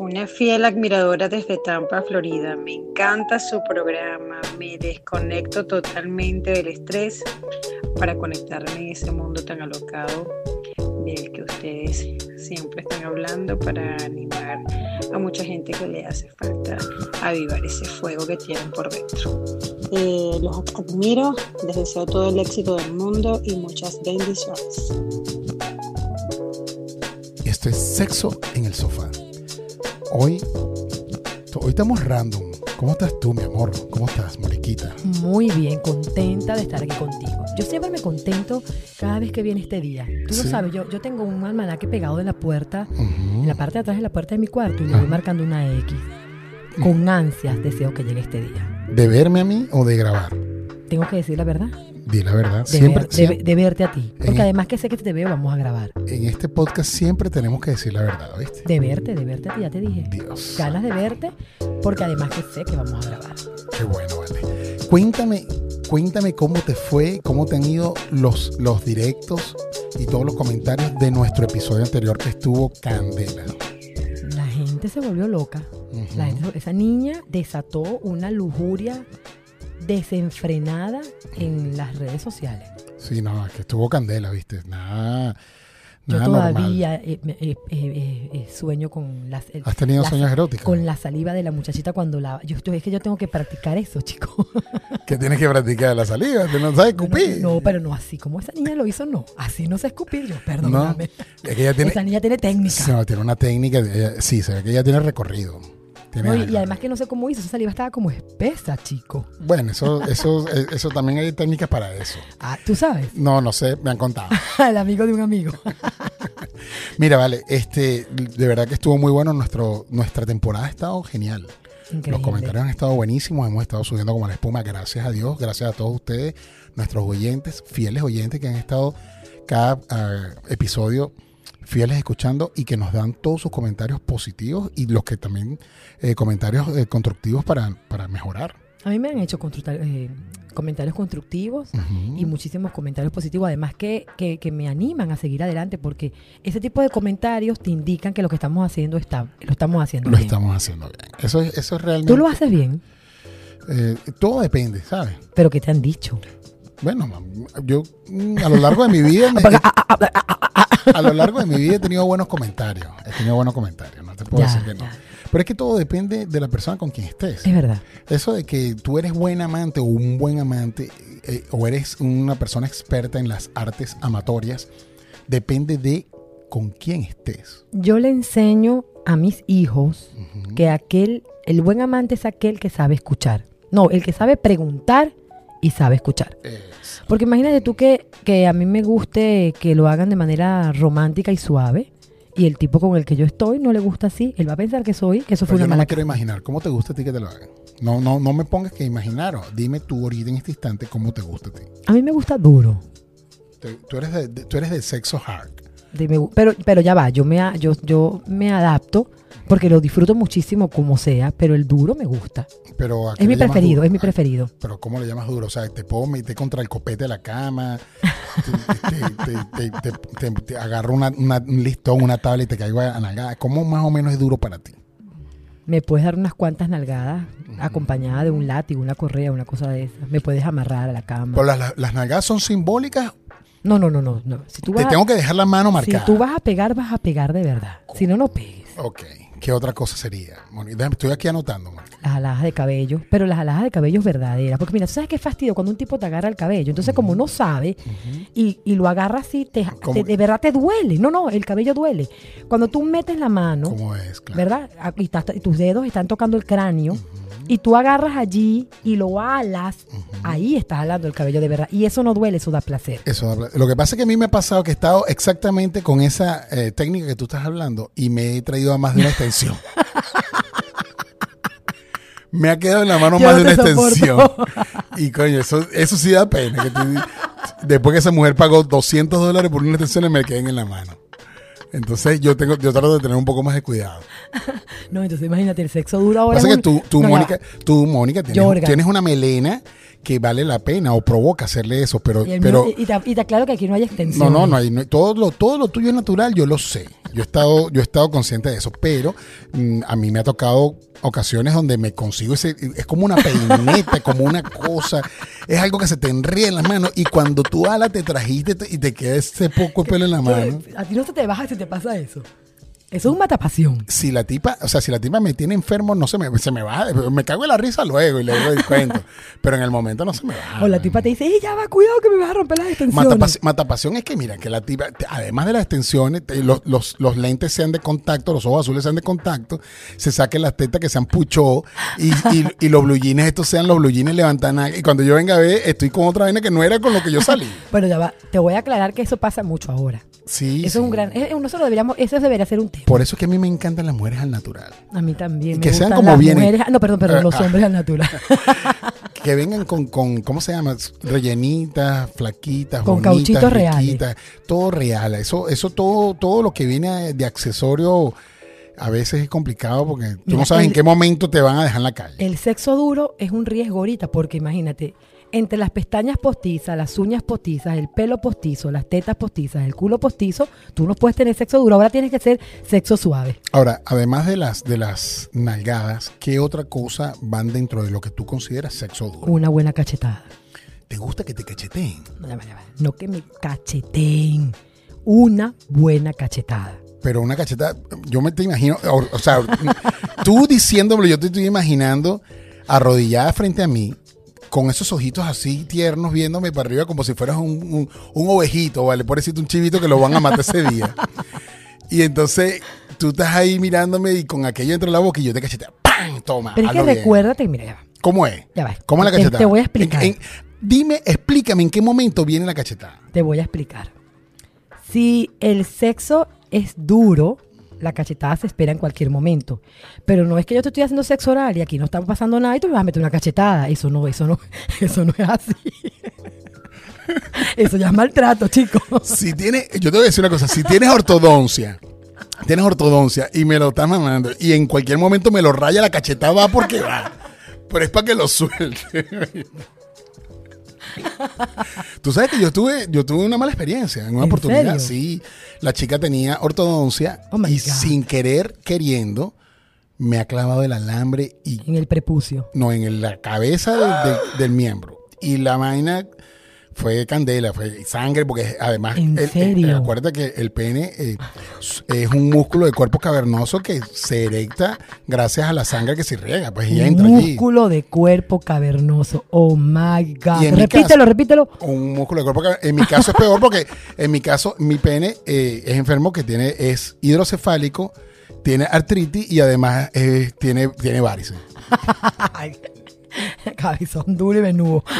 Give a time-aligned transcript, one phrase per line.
[0.00, 2.56] Una fiel admiradora desde Tampa, Florida.
[2.56, 4.40] Me encanta su programa.
[4.58, 7.22] Me desconecto totalmente del estrés
[7.98, 10.26] para conectarme en ese mundo tan alocado
[11.04, 14.64] del que ustedes siempre están hablando para animar
[15.12, 16.78] a mucha gente que le hace falta
[17.20, 19.44] avivar ese fuego que tienen por dentro.
[19.92, 21.34] Eh, los admiro,
[21.66, 24.94] les deseo todo el éxito del mundo y muchas bendiciones.
[27.44, 29.10] Esto es Sexo en el Sofá.
[30.12, 30.40] Hoy,
[31.54, 32.42] hoy estamos random.
[32.76, 33.70] ¿Cómo estás tú, mi amor?
[33.90, 34.92] ¿Cómo estás, Moriquita?
[35.20, 37.44] Muy bien, contenta de estar aquí contigo.
[37.56, 38.60] Yo siempre me contento
[38.98, 40.08] cada vez que viene este día.
[40.26, 43.74] Tú lo sabes, yo, yo tengo un almanaque pegado en la puerta, en la parte
[43.74, 45.96] de atrás de la puerta de mi cuarto, y le voy marcando una X.
[46.82, 48.86] Con ansias deseo que llegue este día.
[48.92, 50.34] ¿De verme a mí o de grabar?
[50.88, 51.68] Tengo que decir la verdad.
[52.10, 52.60] Di la verdad.
[52.60, 54.12] De, Siempre, ver- de- siempre- de verte a ti.
[54.16, 55.92] Porque En- además que sé que te veo, vamos a grabar.
[56.06, 58.62] en este podcast siempre tenemos que decir la verdad, ¿viste?
[58.66, 60.04] De verte, de verte a ti, ya te dije.
[60.10, 60.54] Dios.
[60.58, 61.32] Ganas de verte,
[61.82, 63.34] porque además que sé que vamos a grabar.
[63.76, 64.76] Qué bueno, vale.
[64.88, 65.46] Cuéntame,
[65.88, 69.56] cuéntame cómo te fue, cómo te han ido los, los directos
[69.98, 73.44] y todos los comentarios de nuestro episodio anterior que estuvo Candela.
[74.34, 75.62] La gente se volvió loca.
[75.92, 76.06] Ujú.
[76.16, 79.04] La gente- esa niña desató una lujuria
[79.96, 81.00] desenfrenada
[81.36, 82.68] en las redes sociales.
[82.98, 84.60] Sí, no, que estuvo Candela, ¿viste?
[84.66, 85.34] Nada,
[86.06, 90.64] Yo nada todavía eh, eh, eh, eh, sueño con las, ¿Has tenido sueños eróticos?
[90.64, 92.40] con la saliva de la muchachita cuando la...
[92.44, 94.48] Yo, yo- es que yo tengo que practicar eso, chico.
[95.06, 97.38] Que tienes que practicar la saliva, que no sabes escupir.
[97.40, 99.24] No, pero no así como esa niña lo hizo, no.
[99.36, 101.10] Así no sé escupir yo, perdóname.
[101.42, 102.86] Es que ella tiene, Esa niña tiene técnica.
[102.88, 103.82] No, tiene una técnica,
[104.20, 105.58] sí, se ve que ella tiene recorrido.
[106.14, 109.26] No, y, además que no sé cómo hizo, esa saliva estaba como espesa, chico.
[109.40, 112.18] Bueno, eso, eso, eh, eso también hay técnicas para eso.
[112.40, 114.28] Ah, tú sabes, No, no sé, me han contado.
[114.58, 115.52] el amigo de un amigo.
[116.98, 119.32] Mira, vale, este, de verdad que estuvo muy bueno.
[119.32, 121.46] Nuestro, nuestra temporada ha estado genial.
[122.06, 125.70] Los comentarios han estado buenísimos, hemos estado subiendo como la espuma, gracias a Dios, gracias
[125.70, 126.34] a todos ustedes,
[126.76, 128.94] nuestros oyentes, fieles oyentes que han estado
[129.48, 131.12] cada ah, episodio
[131.70, 135.58] fieles escuchando y que nos dan todos sus comentarios positivos y los que también
[136.00, 138.56] eh, comentarios eh, constructivos para, para mejorar.
[138.84, 139.38] A mí me han hecho
[139.68, 140.08] eh,
[140.54, 141.68] comentarios constructivos
[142.16, 146.60] y muchísimos comentarios positivos, además que, que, que me animan a seguir adelante, porque ese
[146.60, 150.16] tipo de comentarios te indican que lo que estamos haciendo está, lo estamos haciendo Lo
[150.16, 150.26] bien.
[150.26, 151.12] estamos haciendo bien.
[151.22, 152.10] Eso es, eso es realmente.
[152.12, 152.80] Tú lo haces bien,
[153.68, 155.14] eh, todo depende, ¿sabes?
[155.34, 156.18] pero ¿qué te han dicho?
[156.82, 157.06] Bueno,
[157.64, 159.42] yo mm, a lo largo de mi vida me-
[160.94, 162.86] a lo largo de mi vida he tenido buenos comentarios.
[163.06, 164.80] He tenido buenos comentarios, no te puedo Ya, decir que no.
[164.80, 164.92] ya.
[165.30, 167.46] Pero es que todo depende de la persona con quien estés.
[167.46, 167.80] Es verdad.
[168.08, 170.90] Eso de que tú eres buen amante o un buen amante
[171.24, 174.68] eh, o eres una persona experta en las artes amatorias,
[175.28, 176.06] depende de
[176.48, 177.64] con quién estés.
[177.72, 180.10] Yo le enseño a mis hijos
[180.56, 183.44] que aquel, el buen amante es aquel que sabe escuchar.
[183.70, 185.12] No, el que sabe preguntar
[185.60, 186.36] y sabe escuchar.
[186.42, 190.72] Es- Porque imagínate tú que, que a mí me guste que lo hagan de manera
[190.72, 191.92] romántica y suave
[192.36, 194.34] y el tipo con el que yo estoy no le gusta así.
[194.38, 195.86] Él va a pensar que soy, que eso fue Pero yo una no mala me
[195.86, 196.42] quiero imaginar.
[196.42, 197.48] ¿Cómo te gusta a ti que te lo hagan?
[197.82, 199.38] No, no, no me pongas que imaginar.
[199.54, 201.62] Dime tú ahorita en este instante cómo te gusta a ti.
[201.86, 202.80] A mí me gusta duro.
[203.88, 205.50] Tú eres de, de- tú eres de sexo hard.
[205.92, 209.10] De pero, pero ya va, yo me, yo, yo me adapto
[209.48, 212.46] porque lo disfruto muchísimo como sea, pero el duro me gusta.
[212.76, 213.84] Pero ¿a qué Es mi preferido, duro?
[213.84, 214.48] es mi ¿A- preferido.
[214.60, 215.46] Pero ¿cómo le llamas duro?
[215.48, 217.78] O sea, te puedo meter contra el copete de la cama,
[218.88, 223.36] te, te- te- agarro una, una- un listón, una tabla y te caigo a nalgada.
[223.36, 224.72] ¿Cómo más o menos es duro para ti?
[225.66, 227.24] Me puedes dar unas cuantas nalgadas
[227.60, 230.08] acompañada de un látigo, una correa, una cosa de esas.
[230.10, 231.32] Me puedes amarrar a la cama.
[231.34, 233.12] Pero las- las nalgadas son simbólicas.
[233.62, 234.22] No, no, no, no.
[234.24, 234.38] no.
[234.46, 236.04] Si tú Te tengo que dejar la mano si marcada.
[236.04, 237.78] tú vas a pegar, vas a pegar de verdad.
[237.94, 238.70] Si no, no pegues.
[238.78, 239.02] Ok.
[239.40, 240.36] ¿Qué otra cosa sería?
[240.50, 240.72] Moni?
[240.74, 241.70] Déjame- estoy aquí anotando.
[241.72, 241.86] Moni.
[242.02, 244.58] Las alajas de cabello, pero las alajas de cabello verdaderas.
[244.58, 246.70] Porque mira, ¿tú sabes qué fastidio cuando un tipo te agarra el cabello?
[246.70, 247.74] Entonces, como no sabe
[248.34, 249.66] y, y lo agarra así, te,
[250.04, 250.98] de verdad te duele.
[250.98, 252.06] No, no, el cabello duele.
[252.48, 254.20] Cuando tú metes la mano, ¿Cómo es?
[254.20, 254.36] Claro.
[254.38, 254.70] ¿verdad?
[254.78, 256.96] Ah, Y, estás- y tus dedos están tocando el cráneo
[257.52, 259.76] y tú agarras allí y lo alas,
[260.22, 261.68] ahí estás alando el cabello de verdad.
[261.72, 263.00] Y eso no duele, eso da placer.
[263.04, 264.74] Eso, da pla- lo que pasa es que a mí me ha pasado que he
[264.74, 268.78] estado exactamente con esa eh, técnica que tú estás hablando y me he traído a
[268.78, 269.56] más de una extensión.
[272.32, 274.30] me ha quedado en la mano Yo más no de una extensión.
[274.96, 276.62] Y coño, eso, eso sí da pena.
[276.62, 277.00] que tú-
[277.66, 280.96] después que esa mujer pagó 200 dólares por una extensión, me queden en la mano.
[281.72, 284.00] Entonces yo tengo, yo trato de tener un poco más de cuidado.
[284.90, 286.38] No, entonces imagínate, el sexo duro ahora.
[286.38, 289.62] Pasa es que tú, tú No, Mónica, tú, Mónica, tienes, una melena
[290.02, 293.14] que vale la pena o provoca hacerle eso, pero, Y, pero mío- y te, y
[293.14, 294.32] te aclaro que aquí no hay extensión.
[294.32, 296.88] no, no, no hay, no todo lo, todo lo tuyo es natural, yo lo sé.
[297.12, 299.14] Yo he estado, yo he estado consciente de eso, pero
[299.52, 304.00] mm, a mí me ha tocado ocasiones donde me consigo ese, es como una peineta,
[304.02, 305.00] como una cosa,
[305.48, 308.54] es algo que se te enría en las manos y cuando tú ala te trajiste
[308.54, 310.60] te- y te queda ese poco de pelo en la mano.
[310.76, 312.22] A ti no se te baja si te pasa eso.
[312.90, 313.84] Eso es un matapasión.
[313.86, 316.50] Si la tipa, o sea, si la tipa me tiene enfermo, no se me, se
[316.50, 319.00] me baja, me cago en la risa luego y le doy el cuento,
[319.40, 320.64] pero en el momento no se me baja.
[320.64, 322.66] O la tipa te dice, ¡Ey, ya va, cuidado que me vas a romper las
[322.66, 323.08] extensiones!
[323.16, 326.96] Matapasi- Matapasión es que, mira, que la tipa, además de las extensiones, te- los, los-
[326.98, 329.60] los lentes sean de contacto, los ojos azules sean de contacto,
[329.96, 331.62] se saquen las tetas que sean puchó
[331.96, 335.14] y, y, y los blue jeans estos sean los blue jeans levantan Y cuando yo
[335.14, 337.46] venga a ver, estoy con otra vaina que no era con lo que yo salí.
[337.70, 338.12] Bueno, ya va.
[338.32, 340.02] Te voy a aclarar que eso pasa mucho ahora.
[340.30, 340.46] Sí.
[340.46, 340.66] Eso sí.
[340.66, 341.10] es un gran...
[341.12, 341.96] es- nosotros deberíamos...
[341.98, 342.84] Eso debería ser un tema.
[342.86, 344.72] Por eso es que a mí me encantan las mujeres al natural.
[344.92, 345.56] A mí también.
[345.56, 346.38] Y me que sean como las vienen.
[346.44, 347.42] mujeres- No, perdón, perdón, Eh, los ah.
[347.44, 348.08] hombres al natural.
[349.24, 350.76] Que vengan con, con ¿cómo se llama?
[351.02, 353.12] Rellenitas, flaquitas, Con bonitas,
[353.42, 353.98] cauchitos reales.
[354.46, 355.14] Todo real.
[355.14, 358.14] Eso, eso todo, todo lo que viene de accesorio
[358.78, 361.64] a veces es complicado porque tú Mira, no sabes en qué momento te van a
[361.64, 362.14] dejar en la calle.
[362.18, 364.94] El sexo duro es un riesgo ahorita porque imagínate,
[365.32, 369.98] entre las pestañas postizas, las uñas postizas, el pelo postizo, las tetas postizas, el culo
[369.98, 373.40] postizo, tú no puedes tener sexo duro, ahora tienes que ser sexo suave.
[373.52, 378.10] Ahora, además de las, de las nalgadas, ¿qué otra cosa van dentro de lo que
[378.10, 379.32] tú consideras sexo duro?
[379.32, 380.24] Una buena cachetada.
[380.88, 382.02] ¿Te gusta que te cacheteen?
[382.18, 382.28] No.
[382.80, 384.52] No que me cacheteen.
[385.04, 386.78] Una buena cachetada.
[387.02, 387.74] Pero una cacheta,
[388.06, 389.40] yo me te imagino, o, o sea,
[390.24, 392.20] tú diciéndolo, yo te estoy imaginando
[392.66, 393.94] arrodillada frente a mí,
[394.50, 398.84] con esos ojitos así tiernos, viéndome para arriba como si fueras un, un- un ovejito,
[398.84, 399.04] ¿vale?
[399.04, 400.94] Por decirte un chivito que lo van a matar ese día.
[401.88, 402.60] Y entonces
[402.98, 405.72] tú estás ahí mirándome y con aquello dentro de la boca y yo te cachetea.
[405.82, 406.20] ¡Pam!
[406.22, 406.52] Toma.
[406.54, 407.84] Pero es que recuérdate, mira, ya va.
[408.00, 408.44] ¿Cómo es?
[408.54, 408.76] Ya va.
[408.86, 409.38] ¿Cómo es la Te- cachetada?
[409.38, 410.02] te voy a explicar.
[410.02, 410.18] En- en-
[410.60, 413.00] dime, explícame en qué momento viene la cachetada.
[413.12, 413.92] Te voy a explicar.
[414.90, 417.38] Si el sexo es duro,
[417.80, 419.60] la cachetada se espera en cualquier momento.
[420.04, 422.38] Pero no es que yo te estoy haciendo sexo oral y aquí no está pasando
[422.38, 423.68] nada y tú me vas a meter una cachetada.
[423.68, 424.38] Eso no, eso no,
[424.80, 425.54] eso no es así.
[427.56, 428.82] Eso ya es maltrato, chicos.
[429.02, 431.80] Si tienes, yo te voy a decir una cosa, si tienes ortodoncia,
[432.46, 435.90] tienes ortodoncia y me lo estás mamando y en cualquier momento me lo raya la
[435.90, 437.12] cachetada, va porque va.
[437.68, 439.06] Pero es para que lo suelte.
[442.02, 444.78] Tú sabes que yo tuve, yo tuve una mala experiencia en una ¿En oportunidad.
[444.78, 444.80] serio?
[444.80, 445.22] Sí,
[445.60, 447.58] la chica tenía ortodoncia Oh y God.
[447.58, 449.34] sin querer, queriendo,
[449.98, 452.48] me ha clavado el alambre y En el prepucio.
[452.54, 454.98] no, en la cabeza del, del- del miembro.
[455.20, 456.06] Y la vaina
[456.80, 459.76] fue candela, fue sangre, porque además, ¿En el- el- serio?
[459.76, 461.16] acuérdate que el pene eh,
[461.88, 466.16] es un músculo de cuerpo cavernoso que se erecta gracias a la sangre que se
[466.16, 467.32] riega, pues y entra allí.
[467.32, 469.24] Músculo de cuerpo cavernoso.
[469.30, 470.42] Oh my God.
[470.56, 471.48] Repítelo, caso- repítelo.
[471.60, 472.68] Un músculo de cuerpo cavernoso.
[472.68, 473.66] En mi caso es peor porque
[473.96, 477.92] en mi caso mi pene eh, es enfermo que tiene, es hidrocefálico,
[478.42, 481.36] tiene artritis y además eh, tiene, tiene varices.
[483.56, 484.84] Cabezón duro y menudo.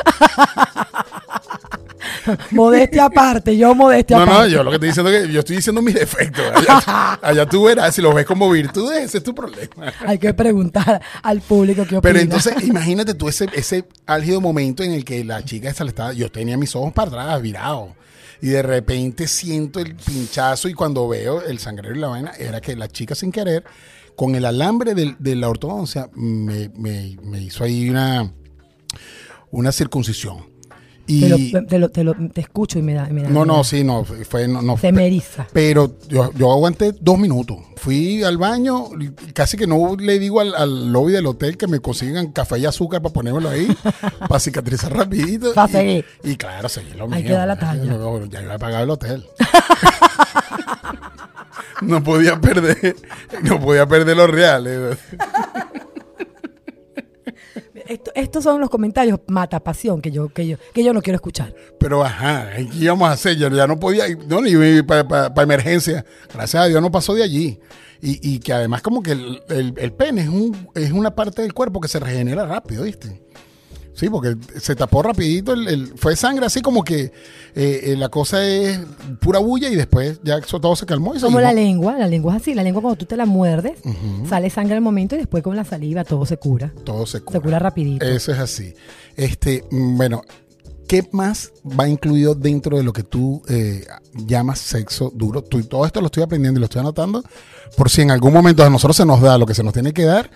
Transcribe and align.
modestia 2.50 3.04
aparte, 3.06 3.56
yo 3.56 3.74
modestia 3.74 4.18
No, 4.18 4.26
no, 4.26 4.32
aparte. 4.32 4.50
yo 4.52 4.62
lo 4.62 4.70
que 4.70 4.76
estoy 4.76 4.88
diciendo 4.88 5.10
es 5.12 5.26
que 5.26 5.32
yo 5.32 5.38
estoy 5.40 5.56
diciendo 5.56 5.82
mis 5.82 5.94
defectos. 5.94 6.44
Allá, 6.54 7.18
allá 7.22 7.46
tú 7.46 7.64
verás, 7.64 7.94
si 7.94 8.02
los 8.02 8.14
ves 8.14 8.26
como 8.26 8.50
virtudes, 8.50 9.04
ese 9.04 9.18
es 9.18 9.24
tu 9.24 9.34
problema. 9.34 9.92
Hay 10.06 10.18
que 10.18 10.32
preguntar 10.34 11.00
al 11.22 11.40
público 11.40 11.82
qué 11.82 11.96
opina. 11.96 12.00
Pero 12.02 12.18
entonces, 12.20 12.54
imagínate 12.64 13.14
tú 13.14 13.28
ese, 13.28 13.46
ese 13.54 13.84
álgido 14.06 14.40
momento 14.40 14.82
en 14.82 14.92
el 14.92 15.04
que 15.04 15.24
la 15.24 15.44
chica 15.44 15.70
esa 15.70 15.84
le 15.84 15.90
estaba, 15.90 16.12
yo 16.12 16.30
tenía 16.30 16.56
mis 16.56 16.74
ojos 16.76 16.92
para 16.92 17.08
atrás, 17.08 17.42
virados. 17.42 17.90
Y 18.42 18.48
de 18.48 18.62
repente 18.62 19.28
siento 19.28 19.80
el 19.80 19.94
pinchazo 19.96 20.68
y 20.68 20.74
cuando 20.74 21.06
veo 21.06 21.42
el 21.42 21.58
sangrero 21.58 21.94
y 21.94 21.98
la 21.98 22.08
vaina, 22.08 22.32
era 22.38 22.60
que 22.62 22.74
la 22.74 22.88
chica 22.88 23.14
sin 23.14 23.30
querer, 23.32 23.64
con 24.16 24.34
el 24.34 24.44
alambre 24.46 24.94
del- 24.94 25.16
de, 25.18 25.36
la 25.36 25.48
ortodoncia, 25.50 26.08
me, 26.14 26.70
me- 26.76 27.16
me 27.22 27.40
hizo 27.42 27.64
ahí 27.64 27.90
una, 27.90 28.32
una 29.50 29.72
circuncisión. 29.72 30.49
Y, 31.12 31.20
te, 31.20 31.28
lo, 31.28 31.66
te, 31.66 31.78
lo- 31.78 31.88
te 31.90 32.04
lo- 32.04 32.14
te 32.32 32.40
escucho 32.40 32.78
y 32.78 32.82
me 32.82 32.94
da. 32.94 33.06
Me 33.06 33.22
da 33.22 33.28
no, 33.30 33.40
me 33.40 33.46
no, 33.46 33.64
sí, 33.64 33.82
no, 33.84 34.04
fue, 34.04 34.46
no, 34.48 34.62
no, 34.62 34.76
Se 34.78 34.92
me 34.92 35.06
eriza. 35.06 35.46
pero 35.52 35.96
yo, 36.08 36.30
yo 36.34 36.52
aguanté 36.52 36.92
dos 37.00 37.18
minutos. 37.18 37.56
Fui 37.76 38.22
al 38.22 38.36
baño, 38.36 38.86
casi 39.32 39.56
que 39.56 39.66
no 39.66 39.96
le 39.96 40.18
digo 40.18 40.40
al, 40.40 40.54
al 40.54 40.92
lobby 40.92 41.12
del 41.12 41.26
hotel 41.26 41.56
que 41.56 41.66
me 41.66 41.80
consigan 41.80 42.30
café 42.32 42.58
y 42.58 42.66
azúcar 42.66 43.00
para 43.02 43.12
ponérmelo 43.12 43.48
ahí, 43.48 43.74
para 44.28 44.38
cicatrizar 44.38 44.94
rapidito. 44.96 45.52
Y, 45.52 45.68
seguir. 45.72 46.04
y 46.22 46.36
claro, 46.36 46.68
seguí 46.68 46.92
lo 46.92 47.04
Hay 47.04 47.22
mío. 47.22 47.28
que 47.28 47.32
dar 47.32 47.48
la 47.48 47.58
talla. 47.58 47.82
Yo- 47.84 48.26
Ya 48.26 48.42
iba 48.42 48.54
a 48.54 48.58
pagar 48.58 48.82
el 48.82 48.90
hotel. 48.90 49.24
no 51.82 52.02
podía 52.04 52.40
perder, 52.40 52.96
no 53.42 53.60
podía 53.60 53.86
perder 53.86 54.16
los 54.16 54.30
reales. 54.30 54.98
Esto- 57.90 58.12
estos 58.14 58.44
son 58.44 58.60
los 58.60 58.70
comentarios 58.70 59.18
mata 59.26 59.58
pasión 59.60 60.00
que 60.00 60.10
yo, 60.10 60.28
que 60.28 60.46
yo, 60.46 60.56
que 60.72 60.84
yo 60.84 60.92
no 60.92 61.02
quiero 61.02 61.16
escuchar. 61.16 61.52
Pero 61.78 62.04
ajá, 62.04 62.50
¿qué 62.54 62.68
íbamos 62.78 63.08
a 63.08 63.12
hacer? 63.12 63.36
Yo 63.36 63.48
ya 63.50 63.66
no 63.66 63.78
podía, 63.80 64.04
no, 64.28 64.40
ni 64.40 64.82
para 64.82 65.32
emergencia. 65.42 66.04
Gracias 66.32 66.62
a 66.62 66.66
Dios 66.66 66.80
no 66.80 66.90
pasó 66.90 67.14
de 67.14 67.22
allí. 67.24 67.58
Y, 68.02 68.18
y 68.34 68.38
que 68.38 68.52
además 68.52 68.80
como 68.80 69.02
que 69.02 69.12
el, 69.12 69.42
el- 69.48 69.74
el 69.76 69.92
pene 69.92 70.22
es, 70.22 70.28
un, 70.28 70.68
es 70.74 70.90
una 70.92 71.14
parte 71.14 71.42
del 71.42 71.52
cuerpo 71.52 71.80
que 71.80 71.88
se 71.88 71.98
regenera 72.00 72.46
rápido, 72.46 72.84
¿viste? 72.84 73.20
Sí, 74.00 74.08
porque 74.08 74.34
se 74.58 74.74
tapó 74.74 75.02
rapidito, 75.02 75.52
el, 75.52 75.68
el- 75.68 75.86
fue 75.96 76.16
sangre 76.16 76.46
así 76.46 76.62
como 76.62 76.82
que 76.82 77.12
eh, 77.54 77.80
eh, 77.84 77.94
la 77.98 78.08
cosa 78.08 78.42
es 78.46 78.80
pura 79.20 79.38
bulla 79.40 79.68
y 79.68 79.76
después 79.76 80.20
ya 80.24 80.38
eso 80.38 80.58
todo 80.58 80.74
se 80.74 80.86
calmó. 80.86 81.14
Y 81.14 81.20
Como 81.20 81.38
la 81.38 81.52
lengua, 81.52 81.98
la 81.98 82.06
lengua 82.08 82.34
es 82.36 82.40
así. 82.42 82.54
La 82.54 82.62
lengua 82.62 82.80
cuando 82.80 82.96
tú 82.96 83.04
te 83.04 83.16
la 83.18 83.26
muerdes, 83.26 83.78
sale 84.26 84.48
sangre 84.48 84.74
al 84.76 84.80
momento 84.80 85.16
y 85.16 85.18
después 85.18 85.42
con 85.42 85.54
la 85.54 85.64
saliva 85.64 86.02
todo 86.04 86.24
se 86.24 86.38
cura. 86.38 86.72
Todo 86.84 87.04
se 87.04 87.20
cura. 87.20 87.38
Se 87.38 87.42
cura 87.44 87.58
rapidito. 87.58 88.06
Eso 88.06 88.32
es 88.32 88.38
así. 88.38 88.72
Este, 89.16 89.64
mm, 89.70 89.96
bueno, 89.98 90.22
¿qué 90.88 91.06
más 91.12 91.52
va 91.78 91.86
incluido 91.86 92.34
dentro 92.34 92.78
de 92.78 92.82
lo 92.82 92.94
que 92.94 93.02
tú 93.02 93.42
eh, 93.50 93.84
llamas 94.14 94.60
sexo 94.60 95.12
duro? 95.14 95.42
Tú- 95.42 95.62
todo 95.64 95.84
esto 95.84 96.00
lo 96.00 96.06
estoy 96.06 96.22
aprendiendo 96.22 96.58
y 96.58 96.62
lo 96.62 96.64
estoy 96.64 96.80
anotando 96.80 97.22
por 97.76 97.90
si 97.90 98.00
en 98.00 98.10
algún 98.12 98.32
momento 98.32 98.64
a 98.64 98.70
nosotros 98.70 98.96
se 98.96 99.04
nos 99.04 99.20
da 99.20 99.36
lo 99.36 99.44
que 99.44 99.54
se 99.54 99.62
nos 99.62 99.74
tiene 99.74 99.92
que 99.92 100.04
dar, 100.04 100.30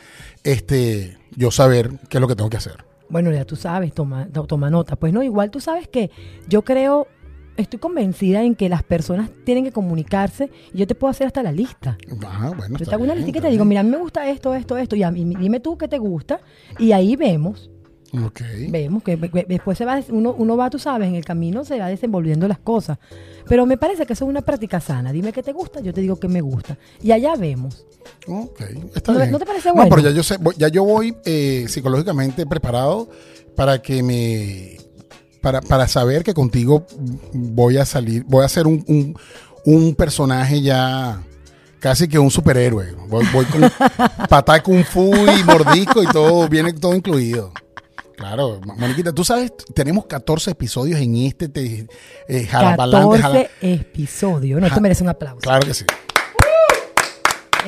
este, 0.44 1.16
yo 1.35 1.50
saber 1.50 1.90
qué 2.11 2.18
es 2.18 2.21
lo 2.21 2.28
que 2.28 2.37
tengo 2.37 2.50
que 2.50 2.59
hacer. 2.59 2.85
Bueno, 3.09 3.31
ya 3.33 3.45
tú 3.45 3.57
sabes, 3.57 3.93
toma, 3.93 4.27
to- 4.33 4.47
toma 4.47 4.71
nota. 4.71 4.97
Pues 4.97 5.13
no, 5.13 5.23
igual 5.23 5.51
tú 5.51 5.61
sabes 5.61 5.89
que 5.89 6.11
yo 6.49 6.63
creo 6.63 7.07
estoy 7.57 7.79
convencida 7.79 8.43
en 8.43 8.57
que 8.57 8.69
las 8.69 8.83
personas 8.83 9.31
tienen 9.45 9.63
que 9.63 9.71
comunicarse 9.71 10.51
y 10.73 10.79
yo 10.79 10.87
te 10.89 10.97
puedo 10.97 11.11
hacer 11.13 11.29
hasta 11.29 11.41
la 11.43 11.53
lista. 11.53 11.97
Ah, 12.27 12.53
bueno, 12.57 12.77
Yo 12.79 12.85
te 12.85 12.93
hago 12.95 13.05
una 13.05 13.15
lista 13.15 13.31
que 13.31 13.39
está 13.39 13.47
te 13.49 13.53
digo, 13.53 13.65
mira, 13.65 13.81
a 13.81 13.85
mí 13.85 13.91
me 13.91 13.97
gusta 13.99 14.29
esto, 14.29 14.55
esto, 14.57 14.77
esto, 14.77 14.97
y 14.97 15.05
a 15.05 15.11
mí, 15.13 15.25
dime 15.25 15.61
tú 15.61 15.79
qué 15.79 15.87
te 15.87 15.99
gusta, 15.99 16.41
y 16.81 16.91
ahí 16.91 17.15
vemos, 17.15 17.71
Ok. 18.26 18.40
vemos 18.68 19.02
que 19.02 19.16
después 19.16 19.76
se 19.78 19.85
va, 19.85 20.00
uno, 20.11 20.35
uno 20.37 20.56
va, 20.56 20.71
tú 20.71 20.78
sabes, 20.78 21.09
en 21.09 21.14
el 21.14 21.25
camino 21.25 21.64
se 21.64 21.78
va 21.78 21.88
desenvolviendo 21.88 22.47
las 22.47 22.59
cosas. 22.59 22.99
Pero 23.49 23.66
me 23.66 23.76
parece 23.76 24.06
que 24.06 24.12
eso 24.12 24.25
es 24.25 24.28
una 24.28 24.42
práctica 24.42 24.80
sana. 24.80 25.12
Dime 25.12 25.33
qué 25.33 25.42
te 25.42 25.52
gusta, 25.52 25.80
yo 25.80 25.92
te 25.92 26.00
digo 26.00 26.18
qué 26.21 26.28
me 26.28 26.40
gusta. 26.40 26.78
Y 27.02 27.12
allá 27.12 27.35
vemos. 27.37 27.87
Ok, 28.26 28.61
está 28.94 29.12
¿No- 29.12 29.18
bien. 29.18 29.30
no 29.33 29.38
te 29.38 29.47
parece 29.47 29.68
No, 29.71 29.75
bueno? 29.76 29.90
pero 29.90 30.02
ya 30.02 30.11
yo 30.11 30.23
sé, 30.23 30.37
voy- 30.38 30.54
ya 30.59 30.68
yo 30.68 30.85
voy 30.85 31.16
eh, 31.25 31.66
psicológicamente 31.68 32.47
preparado 32.47 33.09
para 33.56 33.80
que 33.83 34.02
me 34.02 34.76
para, 35.40 35.61
para 35.61 35.87
saber 35.88 36.25
que 36.25 36.33
contigo 36.33 36.87
voy 37.33 37.76
a 37.76 37.85
salir, 37.85 38.25
voy 38.26 38.44
a 38.44 38.49
ser 38.49 38.66
un, 38.66 38.83
un, 38.88 39.14
un 39.66 39.94
personaje 39.94 40.62
ya 40.62 41.23
casi 41.80 42.09
que 42.09 42.18
un 42.18 42.30
superhéroe. 42.30 42.94
Voy, 43.09 43.26
voy 43.30 43.44
con 43.44 43.61
patá 44.30 44.62
kung 44.62 44.83
fu 44.85 45.12
y 45.14 45.44
mordisco 45.44 46.02
y 46.02 46.06
todo, 46.06 46.49
viene 46.49 46.73
todo 46.73 46.94
incluido. 46.94 47.52
Claro, 48.16 48.61
Moniquita, 48.64 49.12
tú 49.12 49.25
sabes, 49.25 49.52
tenemos 49.75 50.06
14 50.06 50.52
episodios 50.52 51.00
en 51.00 51.16
este 51.16 51.49
te, 51.49 51.87
eh, 52.28 52.47
jalapalante, 52.47 53.21
14 53.21 53.23
jala- 53.23 53.50
episodios. 53.61 54.61
No, 54.61 54.66
esto 54.66 54.80
merece 54.80 55.02
un 55.02 55.09
aplauso. 55.11 55.40
Claro 55.40 55.66
que 55.66 55.75
sí. 55.75 55.85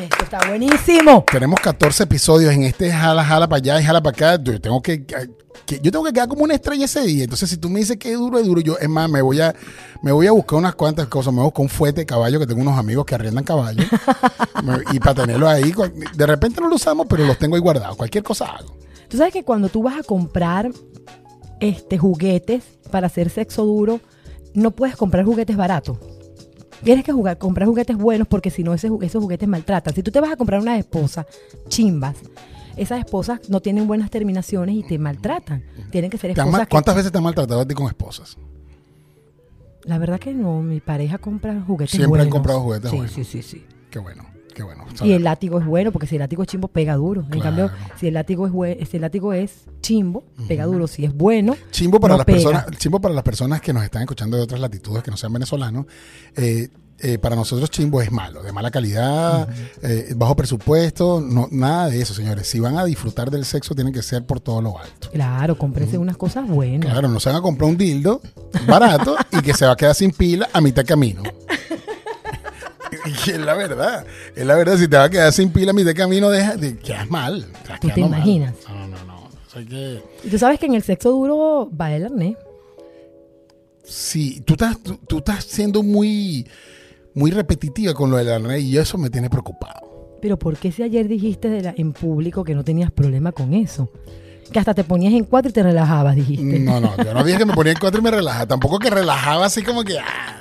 Esto 0.01 0.25
está 0.25 0.47
buenísimo. 0.49 1.25
Tenemos 1.31 1.59
14 1.61 2.03
episodios 2.05 2.53
en 2.53 2.65
este 2.65 2.93
jala, 2.93 3.25
jala 3.25 3.49
para 3.49 3.59
allá 3.59 3.81
y 3.81 3.85
jala 3.85 4.03
para 4.03 4.15
acá. 4.35 4.43
Yo 4.43 4.61
tengo 4.61 4.83
que, 4.83 5.05
que- 5.07 5.81
yo 5.81 5.91
tengo 5.91 6.05
que 6.05 6.13
quedar 6.13 6.29
como 6.29 6.45
una 6.45 6.55
estrella 6.55 6.85
ese 6.85 7.01
día. 7.01 7.25
Entonces, 7.25 7.49
si 7.49 7.57
tú 7.57 7.71
me 7.71 7.81
dices 7.81 7.97
que 7.97 8.13
es 8.13 8.19
duro, 8.19 8.39
es 8.39 8.45
duro. 8.47 8.61
Yo, 8.61 8.77
es 8.79 8.89
más, 8.91 9.09
me 9.09 9.23
voy 9.23 9.41
a, 9.41 9.55
me 10.03 10.13
voy 10.13 10.27
a 10.27 10.33
buscar 10.33 10.59
unas 10.59 10.75
cuantas 10.75 11.07
cosas. 11.09 11.33
Me 11.33 11.39
voy 11.39 11.45
a 11.45 11.47
buscar 11.47 11.63
un 11.63 11.69
fuete 11.71 12.03
de 12.03 12.07
caballo 12.07 12.39
que 12.39 12.47
tengo 12.47 12.61
unos 12.61 12.79
amigos 12.79 13.07
que 13.07 13.15
arriendan 13.15 13.45
caballos. 13.45 13.87
Y 14.93 14.99
para 15.01 15.23
tenerlos 15.23 15.49
ahí, 15.49 15.73
de 16.15 16.27
repente 16.27 16.61
no 16.61 16.69
los 16.69 16.81
usamos, 16.83 17.07
pero 17.09 17.25
los 17.27 17.39
tengo 17.39 17.57
ahí 17.57 17.63
guardados. 17.63 17.97
Cualquier 17.97 18.23
cosa 18.25 18.47
hago. 18.47 18.77
Tú 19.09 19.17
sabes 19.17 19.33
que 19.33 19.45
cuando 19.45 19.69
tú 19.69 19.83
vas 19.83 19.99
a 19.99 20.03
comprar 20.03 20.71
este 21.61 21.99
juguetes 21.99 22.65
para 22.91 23.07
hacer 23.07 23.31
sexo 23.31 23.65
duro, 23.65 24.01
no 24.55 24.71
puedes 24.73 24.97
comprar 24.97 25.25
juguetes 25.25 25.57
baratos. 25.57 25.99
Tienes 26.83 27.05
que 27.05 27.13
jugar, 27.13 27.39
comprar 27.39 27.67
juguetes 27.69 27.97
buenos 27.97 28.29
porque 28.29 28.51
si 28.51 28.63
no 28.63 28.75
ese 28.75 28.91
esos 29.01 29.23
juguetes 29.23 29.49
maltratan. 29.49 29.95
Si 29.95 30.03
tú 30.03 30.11
te 30.11 30.21
vas 30.21 30.31
a 30.33 30.37
comprar 30.37 30.61
unas 30.61 30.79
esposas 30.79 31.27
chimbas, 31.69 32.17
esas 32.77 32.99
esposas 32.99 33.49
no 33.49 33.61
tienen 33.61 33.87
buenas 33.87 34.11
terminaciones 34.11 34.77
y 34.77 34.83
te 34.83 34.99
maltratan. 34.99 35.65
Tienen 35.91 36.11
que 36.11 36.19
ser 36.19 36.35
¿Te 36.35 36.41
han 36.41 36.49
esposas 36.49 36.67
que- 36.67 36.71
¿Cuántas 36.73 36.95
veces 36.97 37.11
te 37.13 37.19
han 37.19 37.25
maltratado 37.25 37.61
a 37.61 37.67
ti 37.67 37.75
con 37.75 37.87
esposas? 37.87 38.37
La 39.85 39.99
verdad 39.99 40.19
que 40.19 40.35
no, 40.35 40.61
mi 40.63 40.81
pareja 40.81 41.17
compra 41.19 41.63
juguetes 41.67 41.97
Siempre 41.97 42.21
han 42.21 42.29
comprado 42.29 42.61
juguetes 42.61 42.91
sí, 42.91 42.97
buenos. 42.97 43.15
Sí, 43.15 43.25
sí, 43.25 43.43
sí. 43.43 43.65
Qué 43.91 43.99
bueno, 44.01 44.26
qué 44.57 44.63
bueno. 44.63 44.87
Y 45.05 45.13
el 45.13 45.23
látigo 45.23 45.61
es 45.61 45.67
bueno 45.67 45.93
porque 45.93 46.07
si 46.07 46.17
el 46.17 46.21
látigo 46.21 46.43
es 46.43 46.49
chimbo 46.49 46.69
pega 46.69 46.95
duro. 46.95 47.27
En 47.31 47.41
cambio, 47.41 47.71
si 48.01 48.09
el 48.09 48.15
látigo 48.15 48.65
es 48.65 48.89
si 48.89 48.97
el 48.97 49.03
látigo 49.03 49.33
es 49.35 49.67
chimbo, 49.83 50.25
pega 50.49 50.65
duro. 50.65 50.87
Si 50.87 51.05
es 51.05 51.15
bueno, 51.15 51.57
Chimbo 51.71 52.01
para 52.01 52.15
no 52.15 52.19
las 52.19 52.27
pega. 52.27 52.39
personas, 52.39 52.67
chimbo 52.79 53.01
para 53.01 53.15
las 53.15 53.23
personas 53.25 53.61
que 53.61 53.73
nos 53.75 53.85
están 53.85 54.03
escuchando 54.03 54.37
de 54.39 54.43
otras 54.45 54.59
latitudes 54.61 55.03
que 55.03 55.11
no 55.11 55.17
sean 55.19 55.33
venezolanos. 55.33 55.85
eh, 56.37 56.69
eh, 56.99 57.19
para 57.19 57.37
nosotros 57.37 57.71
chimbo 57.71 58.01
es 58.01 58.11
malo, 58.11 58.43
de 58.43 58.53
mala 58.53 58.71
calidad, 58.71 59.47
eh, 59.83 60.15
bajo 60.17 60.35
presupuesto, 60.35 61.21
no, 61.21 61.47
nada 61.51 61.91
de 61.91 62.01
eso, 62.01 62.15
señores. 62.15 62.49
Si 62.49 62.59
van 62.59 62.79
a 62.79 62.87
disfrutar 62.87 63.31
del 63.31 63.45
sexo, 63.45 63.75
tienen 63.75 63.93
que 63.93 64.01
ser 64.01 64.25
por 64.25 64.41
todo 64.41 64.63
lo 64.63 64.79
alto. 64.79 65.11
Claro, 65.11 65.59
cómprense 65.59 65.99
unas 65.99 66.17
cosas 66.17 66.49
buenas. 66.49 66.91
Claro, 66.91 67.09
no 67.09 67.21
se 67.21 67.29
van 67.29 67.37
a 67.37 67.43
comprar 67.43 67.69
un 67.69 67.77
dildo 67.77 68.23
barato 68.67 69.15
y 69.31 69.43
que 69.43 69.53
se 69.53 69.67
va 69.67 69.73
a 69.73 69.77
quedar 69.77 69.95
sin 69.95 70.11
pila 70.11 70.49
a 70.55 70.63
mitad 70.63 70.85
de 70.85 70.87
camino. 70.89 71.23
Y 73.27 73.31
es 73.31 73.39
la 73.39 73.55
verdad, 73.55 74.05
es 74.35 74.45
la 74.47 74.55
verdad, 74.57 74.77
si 74.77 74.89
te 74.89 74.97
va 74.97 75.05
a 75.05 75.11
quedar 75.11 75.33
sin 75.33 75.51
pila 75.51 75.71
a 75.71 75.75
mitad 75.75 75.89
de 75.89 75.95
camino, 75.95 76.29
deja, 76.31 76.57
te 76.57 76.77
quedas 76.77 77.09
mal. 77.11 77.47
¿Tú 77.81 77.89
te 77.89 77.95
quedando 77.95 78.09
mal. 78.09 78.19
imaginas? 78.21 78.55
No, 78.69 78.89
no, 78.89 79.05
no. 79.05 79.17
Que- 79.69 80.03
Y 80.25 80.29
tú 80.29 80.39
sabes 80.39 80.59
que 80.61 80.67
en 80.67 80.75
el 80.75 80.83
sexo 80.83 81.11
duro 81.11 81.71
va 81.81 81.91
el 81.95 82.05
arnés. 82.05 82.37
Sí, 83.85 84.43
tú 84.45 84.55
estás, 84.55 84.79
tú, 84.83 84.99
tú 85.09 85.19
estás 85.19 85.45
siendo 85.45 85.83
muy, 85.83 86.47
muy 87.15 87.31
repetitiva 87.31 87.95
con 87.95 88.11
lo 88.11 88.17
del 88.17 88.31
arnés 88.33 88.63
y 88.65 88.77
eso 88.77 88.99
me 88.99 89.11
tiene 89.11 89.31
preocupado. 89.31 90.19
Pero 90.21 90.39
¿por 90.39 90.57
qué 90.57 90.73
si 90.73 90.83
ayer 90.83 91.07
dijiste 91.09 91.49
de 91.49 91.63
la- 91.63 91.75
en 91.77 91.93
público 91.93 92.43
que 92.45 92.55
no 92.55 92.65
tenías 92.65 92.91
problema 92.91 93.33
con 93.33 93.55
eso? 93.55 93.91
Que 94.53 94.59
hasta 94.59 94.75
te 94.75 94.85
ponías 94.85 95.13
en 95.13 95.25
cuatro 95.25 95.51
y 95.51 95.53
te 95.53 95.63
relajabas, 95.63 96.17
dijiste. 96.17 96.59
No, 96.59 96.81
no, 96.81 96.97
yo 97.03 97.15
no 97.15 97.25
dije 97.25 97.39
que 97.39 97.47
me 97.47 97.55
ponía 97.55 97.73
en 97.73 97.79
cuatro 97.79 98.01
y 98.01 98.03
me 98.05 98.11
relajaba, 98.11 98.47
tampoco 98.47 98.79
que 98.79 98.91
relajaba 98.91 99.47
así 99.47 99.63
como 99.63 99.85
que... 99.85 99.99
ah. 99.99 100.36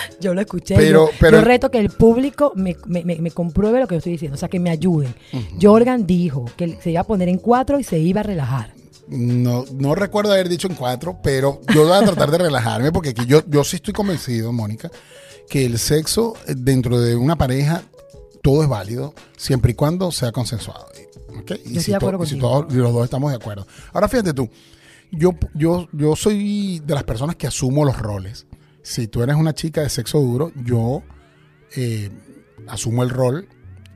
Yo 0.20 0.34
lo 0.34 0.40
escuché. 0.40 0.76
Pero- 0.76 1.06
yo, 1.06 1.12
pero- 1.20 1.38
yo 1.38 1.44
reto 1.44 1.70
que 1.70 1.78
el 1.78 1.90
público 1.90 2.52
me, 2.54 2.76
me- 2.86 3.04
me- 3.04 3.16
me 3.16 3.30
compruebe 3.30 3.80
lo 3.80 3.86
que 3.86 3.94
yo 3.94 3.98
estoy 3.98 4.12
diciendo, 4.12 4.34
o 4.36 4.38
sea, 4.38 4.48
que 4.48 4.60
me 4.60 4.70
ayuden. 4.70 5.14
Jorgan 5.60 6.06
dijo 6.06 6.44
que 6.56 6.78
se 6.82 6.90
iba 6.90 7.00
a 7.00 7.04
poner 7.04 7.28
en 7.28 7.38
cuatro 7.38 7.78
y 7.80 7.84
se 7.84 7.98
iba 7.98 8.20
a 8.20 8.24
relajar. 8.24 8.72
No, 9.08 9.64
no 9.74 9.94
recuerdo 9.94 10.32
haber 10.32 10.48
dicho 10.48 10.66
en 10.66 10.74
cuatro, 10.74 11.18
pero 11.22 11.60
yo 11.74 11.84
voy 11.86 11.92
a 11.92 12.00
tratar 12.02 12.30
de 12.30 12.38
relajarme 12.38 12.90
porque 12.90 13.10
aquí 13.10 13.26
yo, 13.26 13.42
yo 13.46 13.62
sí 13.64 13.76
estoy 13.76 13.92
convencido, 13.92 14.50
Mónica, 14.52 14.90
que 15.48 15.66
el 15.66 15.78
sexo 15.78 16.34
eh, 16.46 16.54
dentro 16.56 16.98
de 17.00 17.14
una 17.14 17.36
pareja 17.36 17.82
todo 18.42 18.62
es 18.62 18.68
válido 18.68 19.12
siempre 19.36 19.72
y 19.72 19.74
cuando 19.74 20.10
sea 20.10 20.32
consensuado. 20.32 20.86
¿ok? 21.38 21.52
Y 21.66 21.80
si, 21.80 21.90
de 21.90 21.96
acuerdo 21.96 22.18
to- 22.20 22.24
y 22.24 22.28
si 22.28 22.38
todos 22.38 22.72
los 22.72 22.92
dos 22.94 23.04
estamos 23.04 23.30
de 23.30 23.36
acuerdo. 23.36 23.66
Ahora 23.92 24.08
fíjate 24.08 24.32
tú, 24.32 24.48
yo, 25.12 25.32
yo, 25.54 25.86
yo 25.92 26.16
soy 26.16 26.80
de 26.84 26.94
las 26.94 27.04
personas 27.04 27.36
que 27.36 27.46
asumo 27.46 27.84
los 27.84 27.98
roles. 27.98 28.46
Si 28.84 29.08
tú 29.08 29.22
eres 29.22 29.34
una 29.36 29.54
chica 29.54 29.80
de 29.80 29.88
sexo 29.88 30.20
duro, 30.20 30.52
yo 30.54 31.02
eh, 31.74 32.10
asumo 32.68 33.02
el 33.02 33.08
rol 33.08 33.48